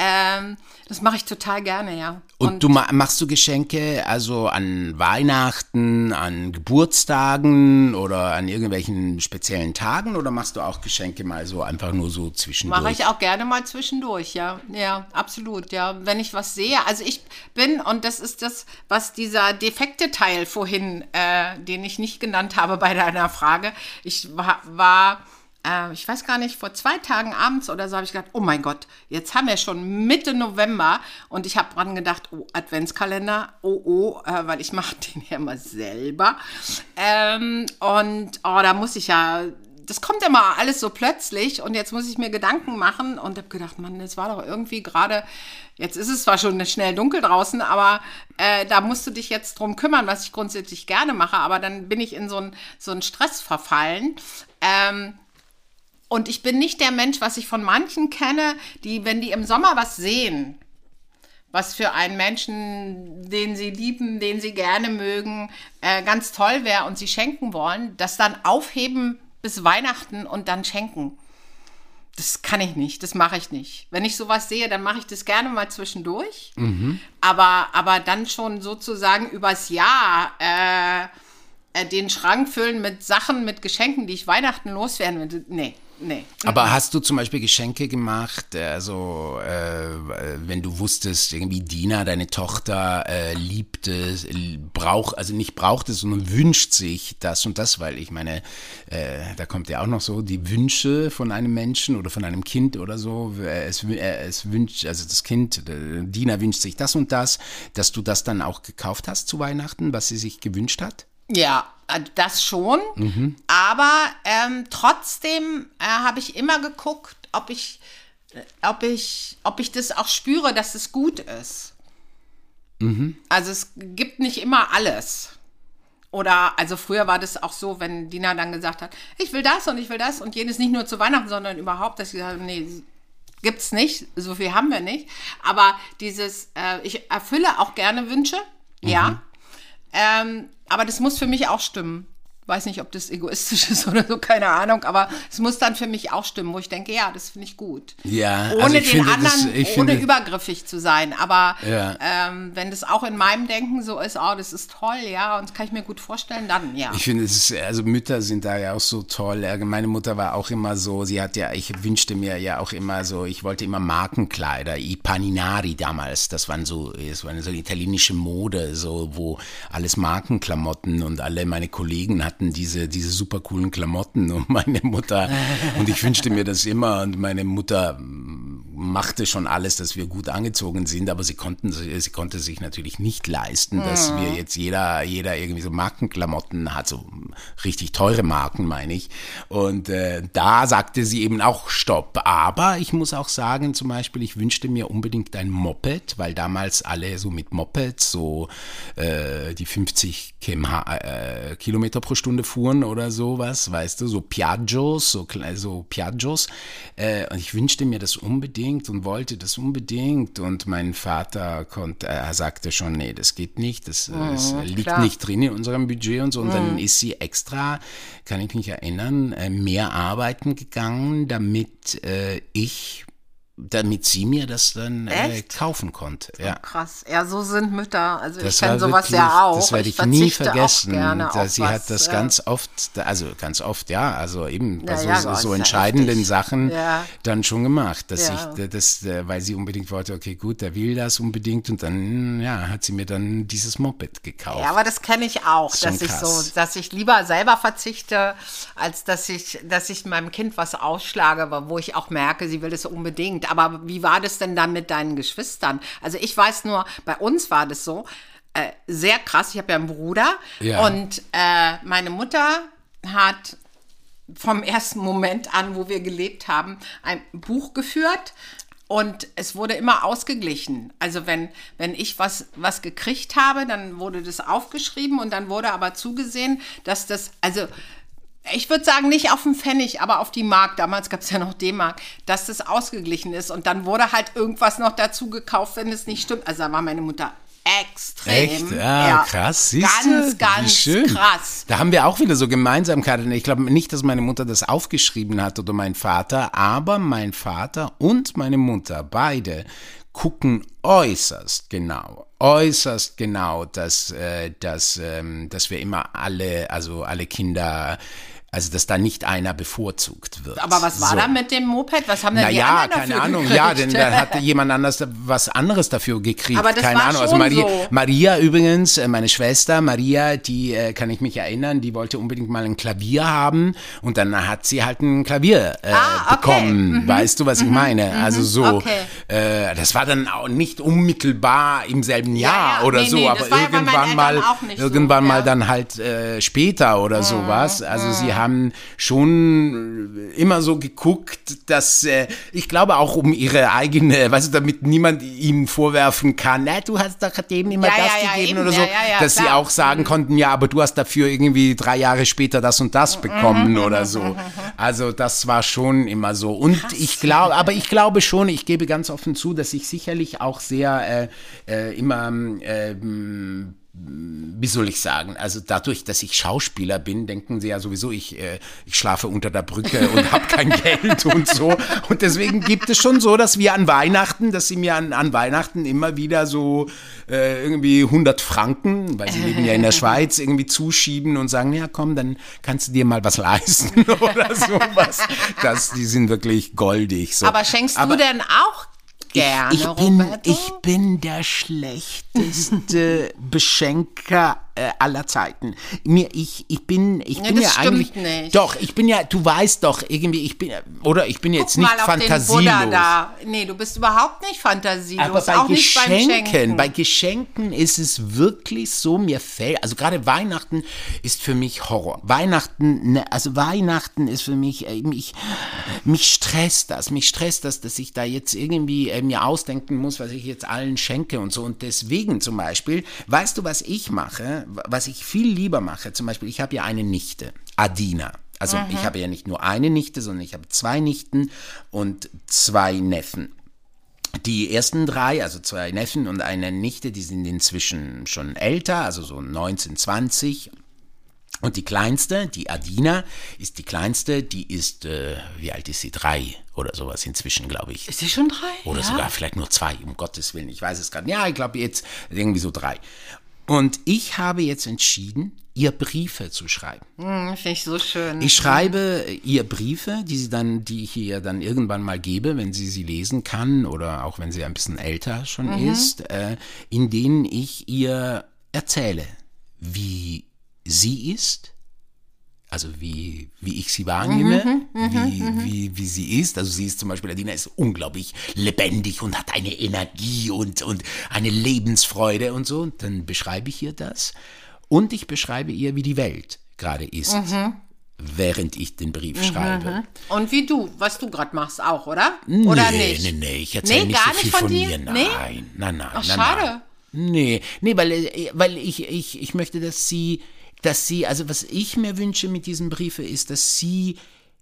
[0.02, 0.56] Ähm,
[0.88, 2.22] das mache ich total gerne, ja.
[2.38, 9.74] Und, du ma machst du Geschenke also an Weihnachten, an Geburtstagen oder an irgendwelchen speziellen
[9.74, 12.80] Tagen oder machst du auch Geschenke mal so einfach nur so zwischendurch?
[12.82, 14.58] Mache ich auch gerne mal zwischendurch, ja.
[14.72, 15.94] Ja, absolut, ja.
[16.06, 16.78] Wenn ich was sehe.
[16.86, 17.20] Also ich
[17.52, 22.56] bin, und das ist das, was dieser defekte Teil vorhin, äh, den ich nicht genannt
[22.56, 23.72] habe bei deiner Frage.
[24.02, 25.20] Ich war, war
[25.66, 28.40] äh, ich weiß gar nicht, vor zwei Tagen abends oder so habe ich gedacht, oh
[28.40, 33.52] mein Gott, jetzt haben wir schon Mitte November und ich habe dran gedacht, oh, Adventskalender,
[33.62, 36.36] oh, oh, äh, weil ich mache den ja immer selber.
[36.96, 39.44] Ähm, und oh, da muss ich ja
[39.90, 43.48] das kommt immer alles so plötzlich und jetzt muss ich mir Gedanken machen und habe
[43.48, 45.24] gedacht, Mann, das war doch irgendwie gerade,
[45.74, 48.00] jetzt ist es zwar schon schnell dunkel draußen, aber
[48.36, 51.88] äh, da musst du dich jetzt drum kümmern, was ich grundsätzlich gerne mache, aber dann
[51.88, 54.14] bin ich in so einen so einen Stress verfallen.
[54.60, 55.18] Ähm,
[56.10, 59.44] und ich bin nicht der Mensch, was ich von manchen kenne, die, wenn die im
[59.44, 60.58] Sommer was sehen,
[61.52, 65.50] was für einen Menschen, den sie lieben, den sie gerne mögen,
[65.80, 70.64] äh, ganz toll wäre und sie schenken wollen, das dann aufheben bis Weihnachten und dann
[70.64, 71.16] schenken.
[72.16, 73.86] Das kann ich nicht, das mache ich nicht.
[73.92, 76.52] Wenn ich sowas sehe, dann mache ich das gerne mal zwischendurch.
[76.56, 76.98] Mhm.
[77.20, 81.04] Aber, aber dann schon sozusagen übers Jahr äh,
[81.72, 85.44] äh, den Schrank füllen mit Sachen, mit Geschenken, die ich Weihnachten loswerden will.
[85.48, 86.24] Nee, Nee.
[86.44, 92.26] Aber hast du zum Beispiel Geschenke gemacht, also äh, wenn du wusstest, irgendwie Dina, deine
[92.26, 94.26] Tochter, äh, liebt es,
[94.72, 98.42] braucht, also nicht braucht es, sondern wünscht sich das und das, weil ich meine,
[98.86, 102.44] äh, da kommt ja auch noch so die Wünsche von einem Menschen oder von einem
[102.44, 103.34] Kind oder so.
[103.38, 107.38] Es, es wünscht, also das Kind, äh, Dina wünscht sich das und das,
[107.74, 111.06] dass du das dann auch gekauft hast zu Weihnachten, was sie sich gewünscht hat?
[111.30, 112.80] Ja, äh, das schon.
[112.96, 113.36] Mhm.
[113.46, 113.92] Aber
[114.24, 117.80] ähm, trotzdem äh, habe ich immer geguckt, ob ich,
[118.32, 121.74] äh, ob, ich, ob ich das auch spüre, dass es gut ist.
[122.80, 123.16] Mhm.
[123.28, 125.30] Also es gibt nicht immer alles.
[126.12, 129.68] Oder, also früher war das auch so, wenn Dina dann gesagt hat, ich will das
[129.68, 132.32] und ich will das und jenes nicht nur zu Weihnachten, sondern überhaupt, dass ich gesagt
[132.32, 132.82] habe, nee,
[133.42, 135.08] gibt's nicht, so viel haben wir nicht.
[135.44, 138.36] Aber dieses, äh, ich erfülle auch gerne Wünsche,
[138.82, 138.88] mhm.
[138.88, 139.22] ja.
[139.92, 142.06] Ähm, aber das muss für mich auch stimmen.
[142.46, 145.86] Weiß nicht, ob das egoistisch ist oder so, keine Ahnung, aber es muss dann für
[145.86, 147.94] mich auch stimmen, wo ich denke, ja, das finde ich gut.
[148.04, 151.12] Ja, ohne also den finde, anderen, das, ohne finde, übergriffig zu sein.
[151.12, 151.96] Aber ja.
[152.00, 155.48] ähm, wenn das auch in meinem Denken so ist, oh, das ist toll, ja, und
[155.48, 156.92] das kann ich mir gut vorstellen, dann ja.
[156.94, 159.46] Ich finde, es ist, also Mütter sind da ja auch so toll.
[159.58, 163.04] Meine Mutter war auch immer so, sie hat ja, ich wünschte mir ja auch immer
[163.04, 167.50] so, ich wollte immer Markenkleider, i Paninari damals, das waren so, es war eine so
[167.50, 169.38] italienische Mode, so, wo
[169.70, 174.80] alles Markenklamotten und alle meine Kollegen hatten hatten diese, diese super coolen Klamotten und meine
[174.82, 175.28] Mutter,
[175.78, 178.00] und ich wünschte mir das immer und meine Mutter
[178.80, 182.98] machte schon alles, dass wir gut angezogen sind, aber sie konnten, sie konnte sich natürlich
[182.98, 187.04] nicht leisten, dass wir jetzt jeder, jeder irgendwie so Markenklamotten hat, so
[187.62, 189.10] richtig teure Marken, meine ich.
[189.48, 192.20] Und äh, da sagte sie eben auch Stopp.
[192.24, 196.80] Aber ich muss auch sagen, zum Beispiel, ich wünschte mir unbedingt ein Moped, weil damals
[196.80, 198.48] alle so mit Mopeds so
[198.96, 205.12] äh, die 50 kmh, äh, Kilometer pro Stunde fuhren oder sowas, weißt du, so Piaggios,
[205.12, 206.48] so, so Piaggios.
[206.96, 210.38] Äh, und ich wünschte mir das unbedingt und wollte das unbedingt.
[210.38, 214.84] Und mein Vater konnte, er sagte schon, nee, das geht nicht, das, mhm, das liegt
[214.84, 215.02] klar.
[215.02, 216.40] nicht drin in unserem Budget und so.
[216.40, 216.52] Und mhm.
[216.52, 217.80] dann ist sie extra,
[218.24, 223.04] kann ich mich erinnern, äh, mehr arbeiten gegangen, damit äh, ich
[223.68, 226.32] damit sie mir das dann äh, kaufen konnte.
[226.38, 226.56] Ja.
[226.56, 227.04] Oh, krass.
[227.10, 228.20] Ja, so sind Mütter.
[228.20, 229.56] Also das ich kenne sowas wirklich, ja auch.
[229.56, 230.92] Das werde ich, ich nie vergessen.
[230.92, 235.20] sie was, hat das äh, ganz oft, also ganz oft, ja, also eben bei ja,
[235.20, 236.72] so, ja, so entscheidenden Sachen
[237.22, 240.94] dann schon gemacht, dass ich das, äh, weil sie unbedingt wollte, okay, gut, der will
[240.94, 244.60] das unbedingt und dann, ja, hat sie mir dann dieses Moped gekauft.
[244.60, 248.34] Ja, aber das kenne ich auch, dass ich so, dass ich lieber selber verzichte,
[248.74, 252.70] als dass ich, dass ich meinem Kind was ausschlage, wo ich auch merke, sie will
[252.70, 255.80] das unbedingt aber wie war das denn dann mit deinen Geschwistern?
[256.00, 258.04] Also ich weiß nur, bei uns war das so,
[258.54, 259.54] äh, sehr krass.
[259.54, 260.86] Ich habe ja einen Bruder ja.
[260.86, 262.62] und äh, meine Mutter
[263.06, 263.56] hat
[264.34, 268.32] vom ersten Moment an, wo wir gelebt haben, ein Buch geführt
[268.90, 270.92] und es wurde immer ausgeglichen.
[270.98, 271.48] Also wenn,
[271.78, 276.60] wenn ich was, was gekriegt habe, dann wurde das aufgeschrieben und dann wurde aber zugesehen,
[276.82, 277.68] dass das, also
[278.52, 281.38] ich würde sagen, nicht auf den Pfennig, aber auf die Mark, damals gab es ja
[281.38, 283.50] noch D-Mark, dass das ausgeglichen ist.
[283.50, 286.46] Und dann wurde halt irgendwas noch dazu gekauft, wenn es nicht stimmt.
[286.46, 287.32] Also da war meine Mutter
[287.64, 288.34] extrem.
[288.34, 288.70] Echt?
[288.72, 289.26] Ja, ja.
[289.28, 289.70] krass.
[289.70, 291.64] Siehst ganz, ganz krass.
[291.68, 293.30] Da haben wir auch wieder so Gemeinsamkeiten.
[293.32, 297.92] Ich glaube nicht, dass meine Mutter das aufgeschrieben hat oder mein Vater, aber mein Vater
[297.98, 299.64] und meine Mutter, beide,
[300.12, 307.26] gucken äußerst genau, äußerst genau, dass, äh, dass, ähm, dass wir immer alle, also alle
[307.26, 307.98] Kinder
[308.52, 310.60] also, dass da nicht einer bevorzugt wird.
[310.60, 311.16] Aber was war so.
[311.16, 312.08] da mit dem Moped?
[312.08, 313.42] Was haben denn naja, die anderen dafür keine Ahnung.
[313.42, 313.56] Gekriegt?
[313.56, 316.58] Ja, denn da hat jemand anders was anderes dafür gekriegt.
[316.58, 317.22] Aber das keine war Ahnung.
[317.22, 317.86] Also Maria, so.
[317.90, 322.50] Maria übrigens, äh, meine Schwester Maria, die äh, kann ich mich erinnern, die wollte unbedingt
[322.50, 326.34] mal ein Klavier haben und dann hat sie halt ein Klavier äh, ah, okay.
[326.34, 326.90] bekommen.
[326.90, 327.08] Mhm.
[327.08, 327.66] Weißt du, was mhm.
[327.68, 328.06] ich meine?
[328.06, 328.24] Mhm.
[328.24, 328.88] Also so, okay.
[329.28, 332.84] äh, das war dann auch nicht unmittelbar im selben Jahr ja, ja.
[332.84, 334.42] oder nee, so, nee, aber irgendwann mal,
[334.76, 335.28] irgendwann so.
[335.28, 335.42] mal ja.
[335.42, 337.22] dann halt äh, später oder mhm.
[337.22, 337.82] sowas.
[337.82, 343.72] Also sie hat haben schon immer so geguckt, dass äh, ich glaube auch um ihre
[343.72, 347.92] eigene, weißt du, damit niemand ihnen vorwerfen kann, na, du hast doch dem immer Ja,
[347.96, 348.60] das ja, ja, gegeben eben.
[348.60, 349.56] oder so, Ja, ja, ja, dass sie klar.
[349.56, 353.20] auch sagen konnten, ja, aber du hast dafür irgendwie drei Jahre später das und das
[353.20, 354.36] bekommen oder so.
[354.76, 356.52] Also das war schon immer so.
[356.52, 360.40] Und ich glaube, aber ich glaube schon, ich gebe ganz offen zu, dass ich sicherlich
[360.40, 361.28] auch sehr
[361.66, 367.60] äh, äh, immer ähm, wie soll ich sagen, also dadurch, dass ich Schauspieler bin, denken
[367.60, 371.48] sie ja sowieso, ich, äh, ich schlafe unter der Brücke und habe kein Geld und
[371.48, 371.76] so.
[372.08, 375.32] Und deswegen gibt es schon so, dass wir an Weihnachten, dass sie mir an, an
[375.32, 376.88] Weihnachten immer wieder so
[377.28, 381.72] äh, irgendwie 100 Franken, weil sie leben ja in der Schweiz, irgendwie zuschieben und sagen,
[381.72, 385.20] ja komm, dann kannst du dir mal was leisten oder sowas.
[385.62, 387.36] Das, die sind wirklich goldig.
[387.36, 387.46] So.
[387.46, 388.86] Aber schenkst Aber- du denn auch
[389.32, 390.50] gerne, ich bin, Roberto?
[390.50, 395.74] ich bin der schlechteste Beschenker äh, aller Zeiten.
[396.04, 398.14] Mir, ich, ich bin, ich bin das ja stimmt eigentlich.
[398.14, 398.54] nicht.
[398.54, 400.72] Doch, ich bin ja, du weißt doch irgendwie, ich bin,
[401.02, 402.56] oder ich bin jetzt Guck nicht mal auf den fantasielos.
[402.56, 403.34] Buddha da.
[403.44, 405.26] Nee, du bist überhaupt nicht fantasielos.
[405.26, 406.76] Aber bei auch Geschenken, Schenken.
[406.76, 410.82] bei Geschenken ist es wirklich so, mir fällt, also gerade Weihnachten
[411.22, 412.20] ist für mich Horror.
[412.22, 415.34] Weihnachten, ne, also Weihnachten ist für mich, äh, mich,
[416.04, 420.18] mich stresst das, mich stresst das, dass ich da jetzt irgendwie äh, mir ausdenken muss,
[420.18, 421.62] was ich jetzt allen schenke und so.
[421.62, 426.12] Und deswegen zum Beispiel, weißt du, was ich mache, was ich viel lieber mache?
[426.12, 428.32] Zum Beispiel, ich habe ja eine Nichte, Adina.
[428.58, 428.86] Also Mhm.
[428.90, 431.50] ich habe ja nicht nur eine Nichte, sondern ich habe zwei Nichten
[431.90, 433.52] und zwei Neffen.
[434.44, 439.22] Die ersten drei, also zwei Neffen und eine Nichte, die sind inzwischen schon älter, also
[439.22, 440.70] so 19, 20.
[441.60, 443.24] Und die kleinste, die Adina,
[443.58, 446.10] ist die kleinste, die ist, äh, wie alt ist sie?
[446.10, 448.08] Drei oder sowas inzwischen, glaube ich.
[448.08, 448.72] Ist sie schon drei?
[448.90, 449.06] Oder ja?
[449.06, 450.68] sogar vielleicht nur zwei, um Gottes Willen.
[450.70, 451.28] Ich weiß es gerade.
[451.30, 452.98] Ja, ich glaube jetzt irgendwie so drei.
[453.66, 457.06] Und ich habe jetzt entschieden, ihr Briefe zu schreiben.
[457.18, 458.42] Hm, Finde ich so schön.
[458.42, 462.72] Ich schreibe ihr Briefe, die sie dann, die ich ihr dann irgendwann mal gebe, wenn
[462.72, 465.92] sie sie lesen kann oder auch wenn sie ein bisschen älter schon Mhm.
[465.92, 466.56] ist, äh,
[466.88, 469.24] in denen ich ihr erzähle,
[469.78, 470.44] wie
[470.86, 471.72] sie ist,
[472.68, 475.10] also wie, wie ich sie wahrnehme, Mhm,
[475.64, 476.56] wie, wie, wie sie ist.
[476.58, 481.02] Also sie ist zum Beispiel, Adina ist unglaublich lebendig und hat eine Energie und, und
[481.30, 482.80] eine Lebensfreude und so.
[482.82, 484.32] Und dann beschreibe ich ihr das.
[484.88, 487.74] Und ich beschreibe ihr, wie die Welt gerade ist, Mhm.
[488.18, 490.04] während ich den Brief schreibe.
[490.28, 492.38] Und wie du, was du gerade machst auch, oder?
[492.46, 493.22] Oder nee, nicht?
[493.22, 494.88] Nee, nee, ich erzähle Nee, nicht so gar viel nicht von von, dir?
[494.98, 495.12] mir.
[495.12, 495.26] Nee?
[495.38, 496.08] Nein, nein, nein.
[496.12, 496.62] Ach, nein, schade.
[496.66, 497.30] Nein.
[497.32, 500.40] Nee, nee, weil, äh, weil ich, ich, ich möchte, dass sie,
[500.82, 504.16] dass sie, also was ich mir wünsche mit diesem Briefe ist, dass sie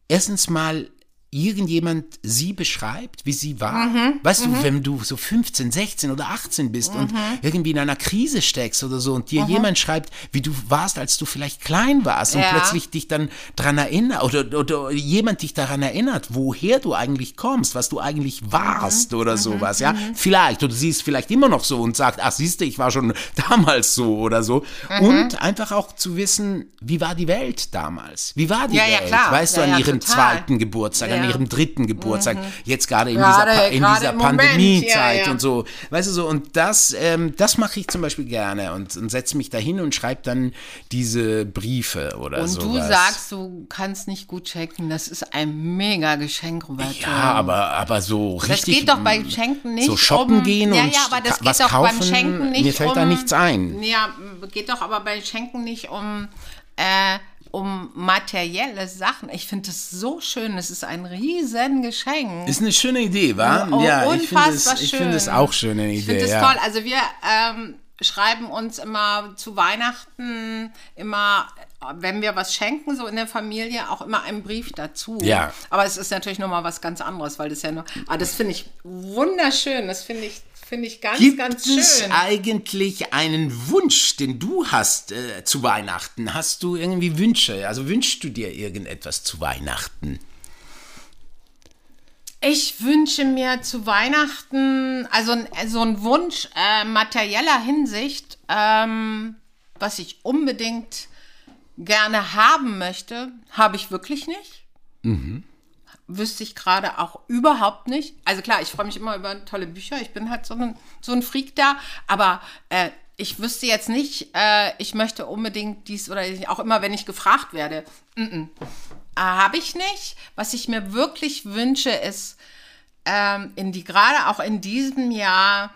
[0.09, 0.91] erstens mal
[1.31, 3.87] irgendjemand sie beschreibt, wie sie war.
[3.87, 7.13] Mhm, Weißt du, wenn du so 15, 16 oder 18 bist und
[7.43, 9.51] irgendwie in einer Krise steckst oder so und dir Mhm.
[9.51, 12.49] jemand schreibt, wie du warst, als du vielleicht klein warst und Ja.
[12.51, 17.75] plötzlich dich dann dran erinnert oder, oder jemand dich daran erinnert, woher du eigentlich kommst,
[17.75, 19.19] was du eigentlich warst Mhm.
[19.19, 19.95] oder sowas, ja.
[20.15, 23.13] Vielleicht, oder sie ist vielleicht immer noch so und sagt, ach siehste, ich war schon
[23.49, 24.65] damals so oder so.
[25.01, 25.07] Mhm.
[25.07, 28.33] Und einfach auch zu wissen, wie war die Welt damals?
[28.35, 29.09] Wie war die Ja, ja, Welt?
[29.09, 29.33] klar.
[29.33, 30.15] Weißt du, Ja, an ja, ihrem total.
[30.37, 31.27] zweiten Geburtstag, an.
[31.27, 31.31] Mhm.
[31.31, 35.65] ihrem dritten Geburtstag, jetzt gerade in dieser, in dieser Pandemiezeit ja, und so.
[35.91, 39.37] Weißt du so, und das, ähm, das mache ich zum Beispiel gerne und, und setze
[39.37, 40.53] mich dahin und schreibe dann
[40.93, 42.87] diese Briefe oder Und sowas.
[42.87, 44.89] du sagst, du kannst nicht gut schenken.
[44.89, 46.95] Das ist ein mega Geschenk, Roberto.
[47.03, 48.59] Ja, aber, aber so richtig.
[48.59, 51.45] Das geht doch bei Schenken nicht So shoppen um, gehen ja, und ja, aber das
[51.45, 53.83] was geht doch kaufen, beim Schenken nicht mir fällt um, da nichts ein.
[53.83, 54.15] Ja,
[54.53, 56.29] geht doch aber bei Schenken nicht um,
[56.77, 57.19] äh,
[57.51, 59.29] um materielle Sachen.
[59.31, 60.57] Ich finde es so schön.
[60.59, 62.49] Es ist ein riesen Geschenk.
[62.49, 63.69] Ist eine schöne Idee, wa?
[63.71, 65.99] Oh, ja, ich finde es, ich es auch schön, eine Idee.
[65.99, 66.41] Ich finde es ja.
[66.41, 66.61] toll.
[66.63, 71.49] Also wir ähm, schreiben uns immer zu Weihnachten immer,
[71.95, 75.19] wenn wir was schenken, so in der Familie, auch immer einen Brief dazu.
[75.23, 75.53] Ja.
[75.71, 77.85] Aber es ist natürlich nochmal was ganz anderes, weil das ja nur.
[78.07, 79.89] Aber das finde ich wunderschön.
[79.89, 82.13] Das finde ich, finde ich ganz, Gibt ganz es schön.
[82.13, 86.35] eigentlich einen Wunsch, den du hast äh, zu Weihnachten?
[86.35, 87.67] Hast du irgendwie Wünsche?
[87.67, 90.19] Also wünschst du dir irgendetwas zu Weihnachten?
[92.41, 99.35] Ich wünsche mir zu Weihnachten, also ein- so ein Wunsch äh, materieller Hinsicht, ähm,
[99.81, 101.09] was ich unbedingt
[101.77, 104.63] gerne haben möchte, habe ich wirklich nicht.
[106.09, 108.15] Wüsste ich gerade auch überhaupt nicht.
[108.25, 110.01] Also klar, ich freue mich immer über tolle Bücher.
[110.01, 111.77] Ich bin halt so ein, so ein Freak da.
[112.07, 112.41] Aber
[112.71, 117.05] äh, ich wüsste jetzt nicht, äh, ich möchte unbedingt dies oder auch immer, wenn ich
[117.05, 117.85] gefragt werde.
[119.17, 120.17] Äh, Habe ich nicht.
[120.35, 122.39] Was ich mir wirklich wünsche, ist,
[123.05, 125.73] ähm, in die, gerade auch in diesem Jahr,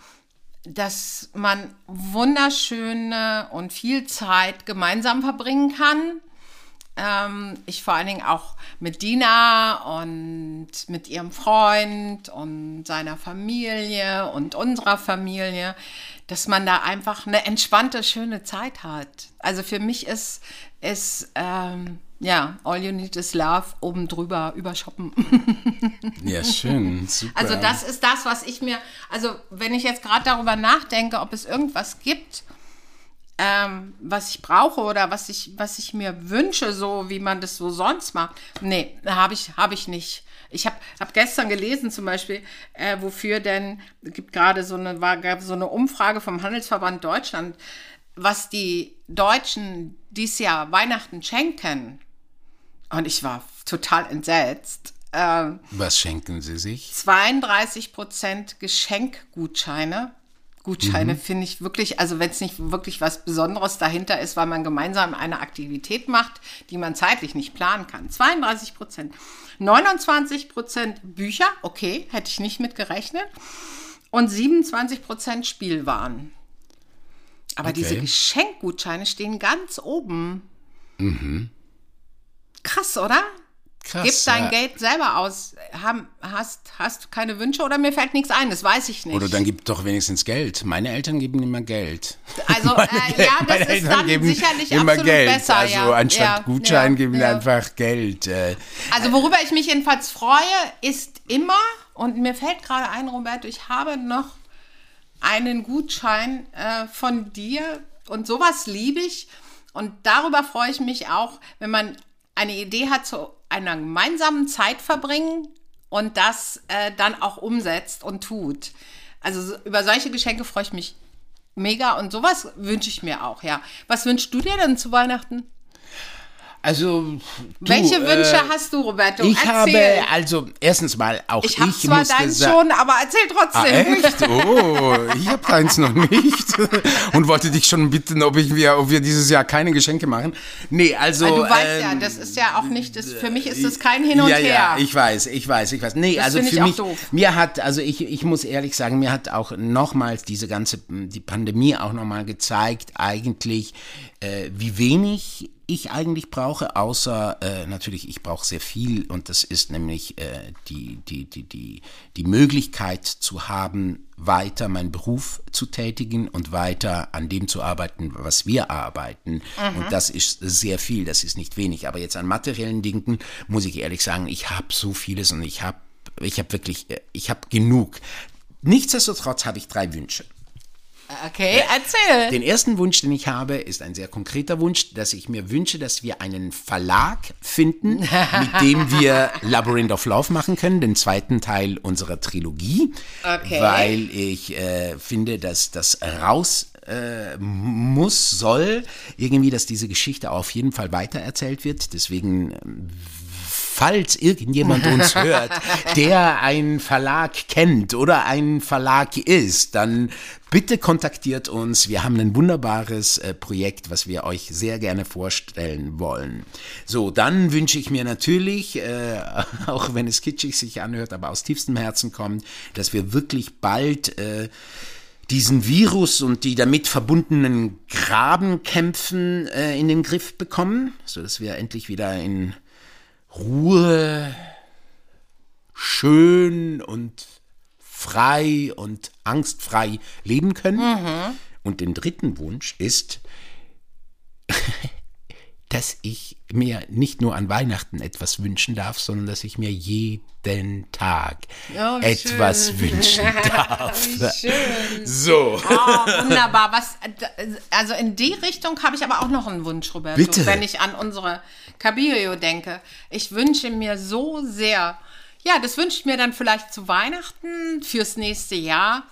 [0.65, 6.21] dass man wunderschöne und viel Zeit gemeinsam verbringen kann.
[6.97, 14.31] Ähm, ich vor allen Dingen auch mit Dina und mit ihrem Freund und seiner Familie
[14.33, 15.75] und unserer Familie,
[16.27, 19.29] dass man da einfach eine entspannte, schöne Zeit hat.
[19.39, 20.43] Also für mich ist,
[20.81, 25.13] ist ähm, ja, All You Need Is Love oben drüber übershoppen.
[26.25, 27.33] ja, schön, super.
[27.35, 28.79] Also das ist das, was ich mir,
[29.11, 32.45] also wenn ich jetzt gerade darüber nachdenke, ob es irgendwas gibt,
[33.45, 37.57] ähm, was ich brauche oder was ich, was ich mir wünsche, so wie man das
[37.57, 38.41] so sonst macht.
[38.61, 40.23] Nee, habe ich, hab ich nicht.
[40.49, 45.17] Ich habe hab gestern gelesen zum Beispiel, äh, wofür denn, gibt gerade so eine, war,
[45.17, 47.57] gab so eine Umfrage vom Handelsverband Deutschland,
[48.15, 51.99] was die Deutschen dieses Jahr Weihnachten schenken.
[52.91, 54.95] Und ich war total entsetzt.
[55.13, 56.93] Ähm, Was schenken Sie sich?
[56.93, 60.15] 32 Prozent Geschenkgutscheine.
[60.63, 61.19] Gutscheine mhm.
[61.19, 65.13] finde ich wirklich, also wenn es nicht wirklich was Besonderes dahinter ist, weil man gemeinsam
[65.13, 66.41] eine Aktivität macht,
[66.71, 68.11] die man zeitlich nicht planen kann.
[68.11, 69.15] 32 Prozent.
[69.59, 73.27] 29 Prozent Bücher, okay, hätte ich nicht mit gerechnet.
[74.11, 76.33] Und 27 Prozent Spielwaren.
[77.57, 77.81] Aber okay.
[77.81, 80.43] diese Geschenkgutscheine stehen ganz oben.
[80.99, 81.51] Mhm.
[82.63, 83.23] Krass, oder?
[83.85, 84.05] Krass.
[84.05, 84.51] Gib dein ja.
[84.51, 85.55] Geld selber aus.
[85.83, 88.49] Haben, hast, hast du keine Wünsche oder mir fällt nichts ein?
[88.49, 89.15] Das weiß ich nicht.
[89.15, 90.65] Oder dann gib doch wenigstens Geld.
[90.65, 92.19] Meine Eltern geben immer Geld.
[92.47, 95.35] Also, äh, ja, das ist dann sicherlich immer absolut Geld.
[95.35, 95.57] besser.
[95.57, 95.93] Also, ja.
[95.93, 98.29] anstatt ja, Gutschein geben wir einfach Geld.
[98.29, 98.57] Äh.
[98.93, 100.39] Also, worüber ich mich jedenfalls freue,
[100.81, 101.61] ist immer,
[101.95, 104.29] und mir fällt gerade ein, Roberto, ich habe noch
[105.21, 109.29] einen Gutschein äh, von dir und sowas liebe ich.
[109.73, 111.97] Und darüber freue ich mich auch, wenn man
[112.35, 115.49] eine Idee hat zu einer gemeinsamen Zeit verbringen
[115.89, 118.73] und das äh, dann auch umsetzt und tut.
[119.21, 120.97] Also über solche Geschenke freue ich mich
[121.55, 123.61] mega und sowas wünsche ich mir auch, ja.
[123.87, 125.52] Was wünschst du dir denn zu Weihnachten?
[126.65, 127.19] Also, du,
[127.61, 129.25] welche Wünsche äh, hast du, Roberto?
[129.25, 129.99] Ich erzähl.
[129.99, 131.59] habe, also erstens mal auch ich.
[131.59, 133.63] Ich habe zwar deins schon, aber erzähl trotzdem.
[133.63, 134.29] Ah, echt?
[134.29, 136.47] Oh, ich habe deins noch nicht
[137.15, 140.35] und wollte dich schon bitten, ob ich wir, ob wir dieses Jahr keine Geschenke machen.
[140.71, 141.27] Nee, also.
[141.27, 144.05] du weißt ähm, ja, das ist ja auch nicht, das, für mich ist das kein
[144.05, 144.55] Hin und ja, Her.
[144.55, 145.97] Ja, ich weiß, ich weiß, ich weiß.
[145.97, 146.97] Nee, das also für ich mich, doof.
[147.11, 151.21] mir hat, also ich, ich muss ehrlich sagen, mir hat auch nochmals diese ganze, die
[151.21, 153.75] Pandemie auch nochmal gezeigt, eigentlich,
[154.21, 159.45] äh, wie wenig ich eigentlich brauche, außer äh, natürlich, ich brauche sehr viel und das
[159.45, 161.83] ist nämlich äh, die, die, die, die,
[162.17, 168.13] die Möglichkeit zu haben, weiter meinen Beruf zu tätigen und weiter an dem zu arbeiten,
[168.15, 169.43] was wir arbeiten.
[169.59, 169.77] Mhm.
[169.77, 171.89] Und das ist sehr viel, das ist nicht wenig.
[171.89, 173.19] Aber jetzt an materiellen Dingen
[173.49, 175.79] muss ich ehrlich sagen, ich habe so vieles und ich habe
[176.21, 178.01] ich habe wirklich, äh, ich habe genug.
[178.63, 180.25] Nichtsdestotrotz habe ich drei Wünsche.
[181.27, 182.31] Okay, erzähl.
[182.31, 185.79] Den ersten Wunsch, den ich habe, ist ein sehr konkreter Wunsch, dass ich mir wünsche,
[185.79, 188.01] dass wir einen Verlag finden,
[188.41, 192.93] mit dem wir Labyrinth of Love machen können, den zweiten Teil unserer Trilogie.
[193.23, 193.61] Okay.
[193.61, 198.83] Weil ich äh, finde, dass das raus äh, muss, soll,
[199.17, 201.93] irgendwie, dass diese Geschichte auf jeden Fall weitererzählt wird.
[201.93, 202.89] Deswegen ähm,
[203.73, 205.51] falls irgendjemand uns hört,
[205.97, 210.11] der einen Verlag kennt oder ein Verlag ist, dann
[210.51, 211.89] bitte kontaktiert uns.
[211.89, 216.45] Wir haben ein wunderbares äh, Projekt, was wir euch sehr gerne vorstellen wollen.
[216.85, 219.21] So, dann wünsche ich mir natürlich, äh,
[219.67, 222.45] auch wenn es kitschig sich anhört, aber aus tiefstem Herzen kommt,
[222.75, 224.51] dass wir wirklich bald äh,
[225.31, 231.89] diesen Virus und die damit verbundenen Grabenkämpfen äh, in den Griff bekommen, sodass wir endlich
[231.89, 232.55] wieder in
[233.35, 234.35] Ruhe,
[235.75, 237.27] schön und
[237.79, 240.79] frei und angstfrei leben können.
[240.79, 241.39] Mhm.
[241.63, 243.21] Und den dritten Wunsch ist,
[245.73, 250.93] dass ich mir nicht nur an Weihnachten etwas wünschen darf, sondern dass ich mir jeden
[250.93, 251.39] Tag
[251.75, 252.81] oh, etwas schön.
[252.81, 254.07] wünschen darf.
[254.35, 255.07] schön.
[255.07, 255.59] So.
[255.65, 255.77] Oh,
[256.25, 256.73] wunderbar.
[256.73, 256.99] Was,
[257.71, 260.19] also in die Richtung habe ich aber auch noch einen Wunsch, Roberto.
[260.19, 260.45] Bitte.
[260.45, 261.41] Wenn ich an unsere
[261.79, 262.83] Cabrio denke.
[263.09, 264.99] Ich wünsche mir so sehr,
[265.43, 269.05] ja, das wünsche ich mir dann vielleicht zu Weihnachten fürs nächste Jahr.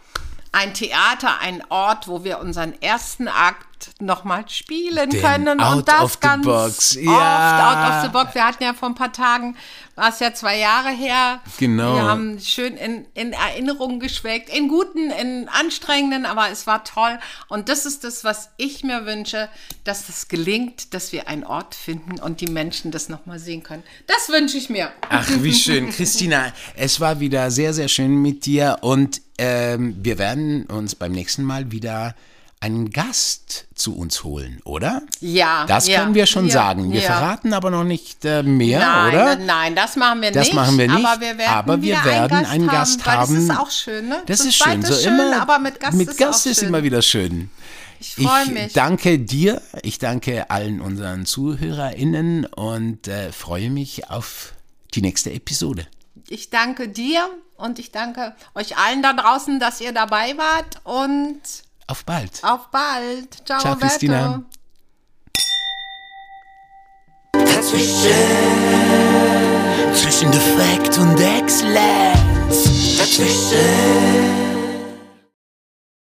[0.52, 3.66] Ein Theater, ein Ort, wo wir unseren ersten Akt
[4.00, 5.60] nochmal spielen Den können.
[5.60, 6.96] out und das of the ganz box.
[6.96, 7.70] oft Ja.
[7.70, 8.34] out of the box.
[8.34, 9.56] Wir hatten ja vor ein paar Tagen,
[9.94, 11.40] war es ja zwei Jahre her.
[11.58, 11.94] Genau.
[11.94, 17.18] Wir haben schön in, in Erinnerungen geschwelgt, in guten, in anstrengenden, aber es war toll.
[17.48, 19.48] Und das ist das, was ich mir wünsche,
[19.84, 23.84] dass das gelingt, dass wir einen Ort finden und die Menschen das nochmal sehen können.
[24.08, 24.90] Das wünsche ich mir.
[25.08, 25.90] Ach, wie schön.
[25.92, 31.12] Christina, es war wieder sehr, sehr schön mit dir und ähm, wir werden uns beim
[31.12, 32.14] nächsten Mal wieder
[32.60, 35.00] einen Gast zu uns holen, oder?
[35.20, 35.64] Ja.
[35.66, 36.92] Das ja, können wir schon ja, sagen.
[36.92, 37.06] Wir ja.
[37.06, 39.36] verraten aber noch nicht äh, mehr, nein, oder?
[39.36, 40.54] Nein, das machen wir Das nicht.
[40.54, 43.34] machen wir nicht, Aber wir werden, aber wir werden einen Gast weil haben.
[43.34, 44.22] Das ist auch schön, ne?
[44.26, 44.82] Das Zu ist schön.
[44.82, 46.68] So schön, immer aber mit Gast mit ist Gast ist schön.
[46.68, 47.50] immer wieder schön.
[47.98, 48.74] Ich freue mich.
[48.74, 54.52] danke dir, ich danke allen unseren ZuhörerInnen und äh, freue mich auf
[54.94, 55.86] die nächste Episode.
[56.32, 61.40] Ich danke dir und ich danke euch allen da draußen, dass ihr dabei wart und
[61.88, 62.38] Auf bald.
[62.44, 63.42] auf bald.
[63.44, 63.74] Ciao, Ciao.
[63.74, 64.44] Christina.
[67.32, 68.12] Dazwischen,
[69.92, 72.96] Zwischen Defekt und Exzellenz.
[72.96, 74.49] dazwischen,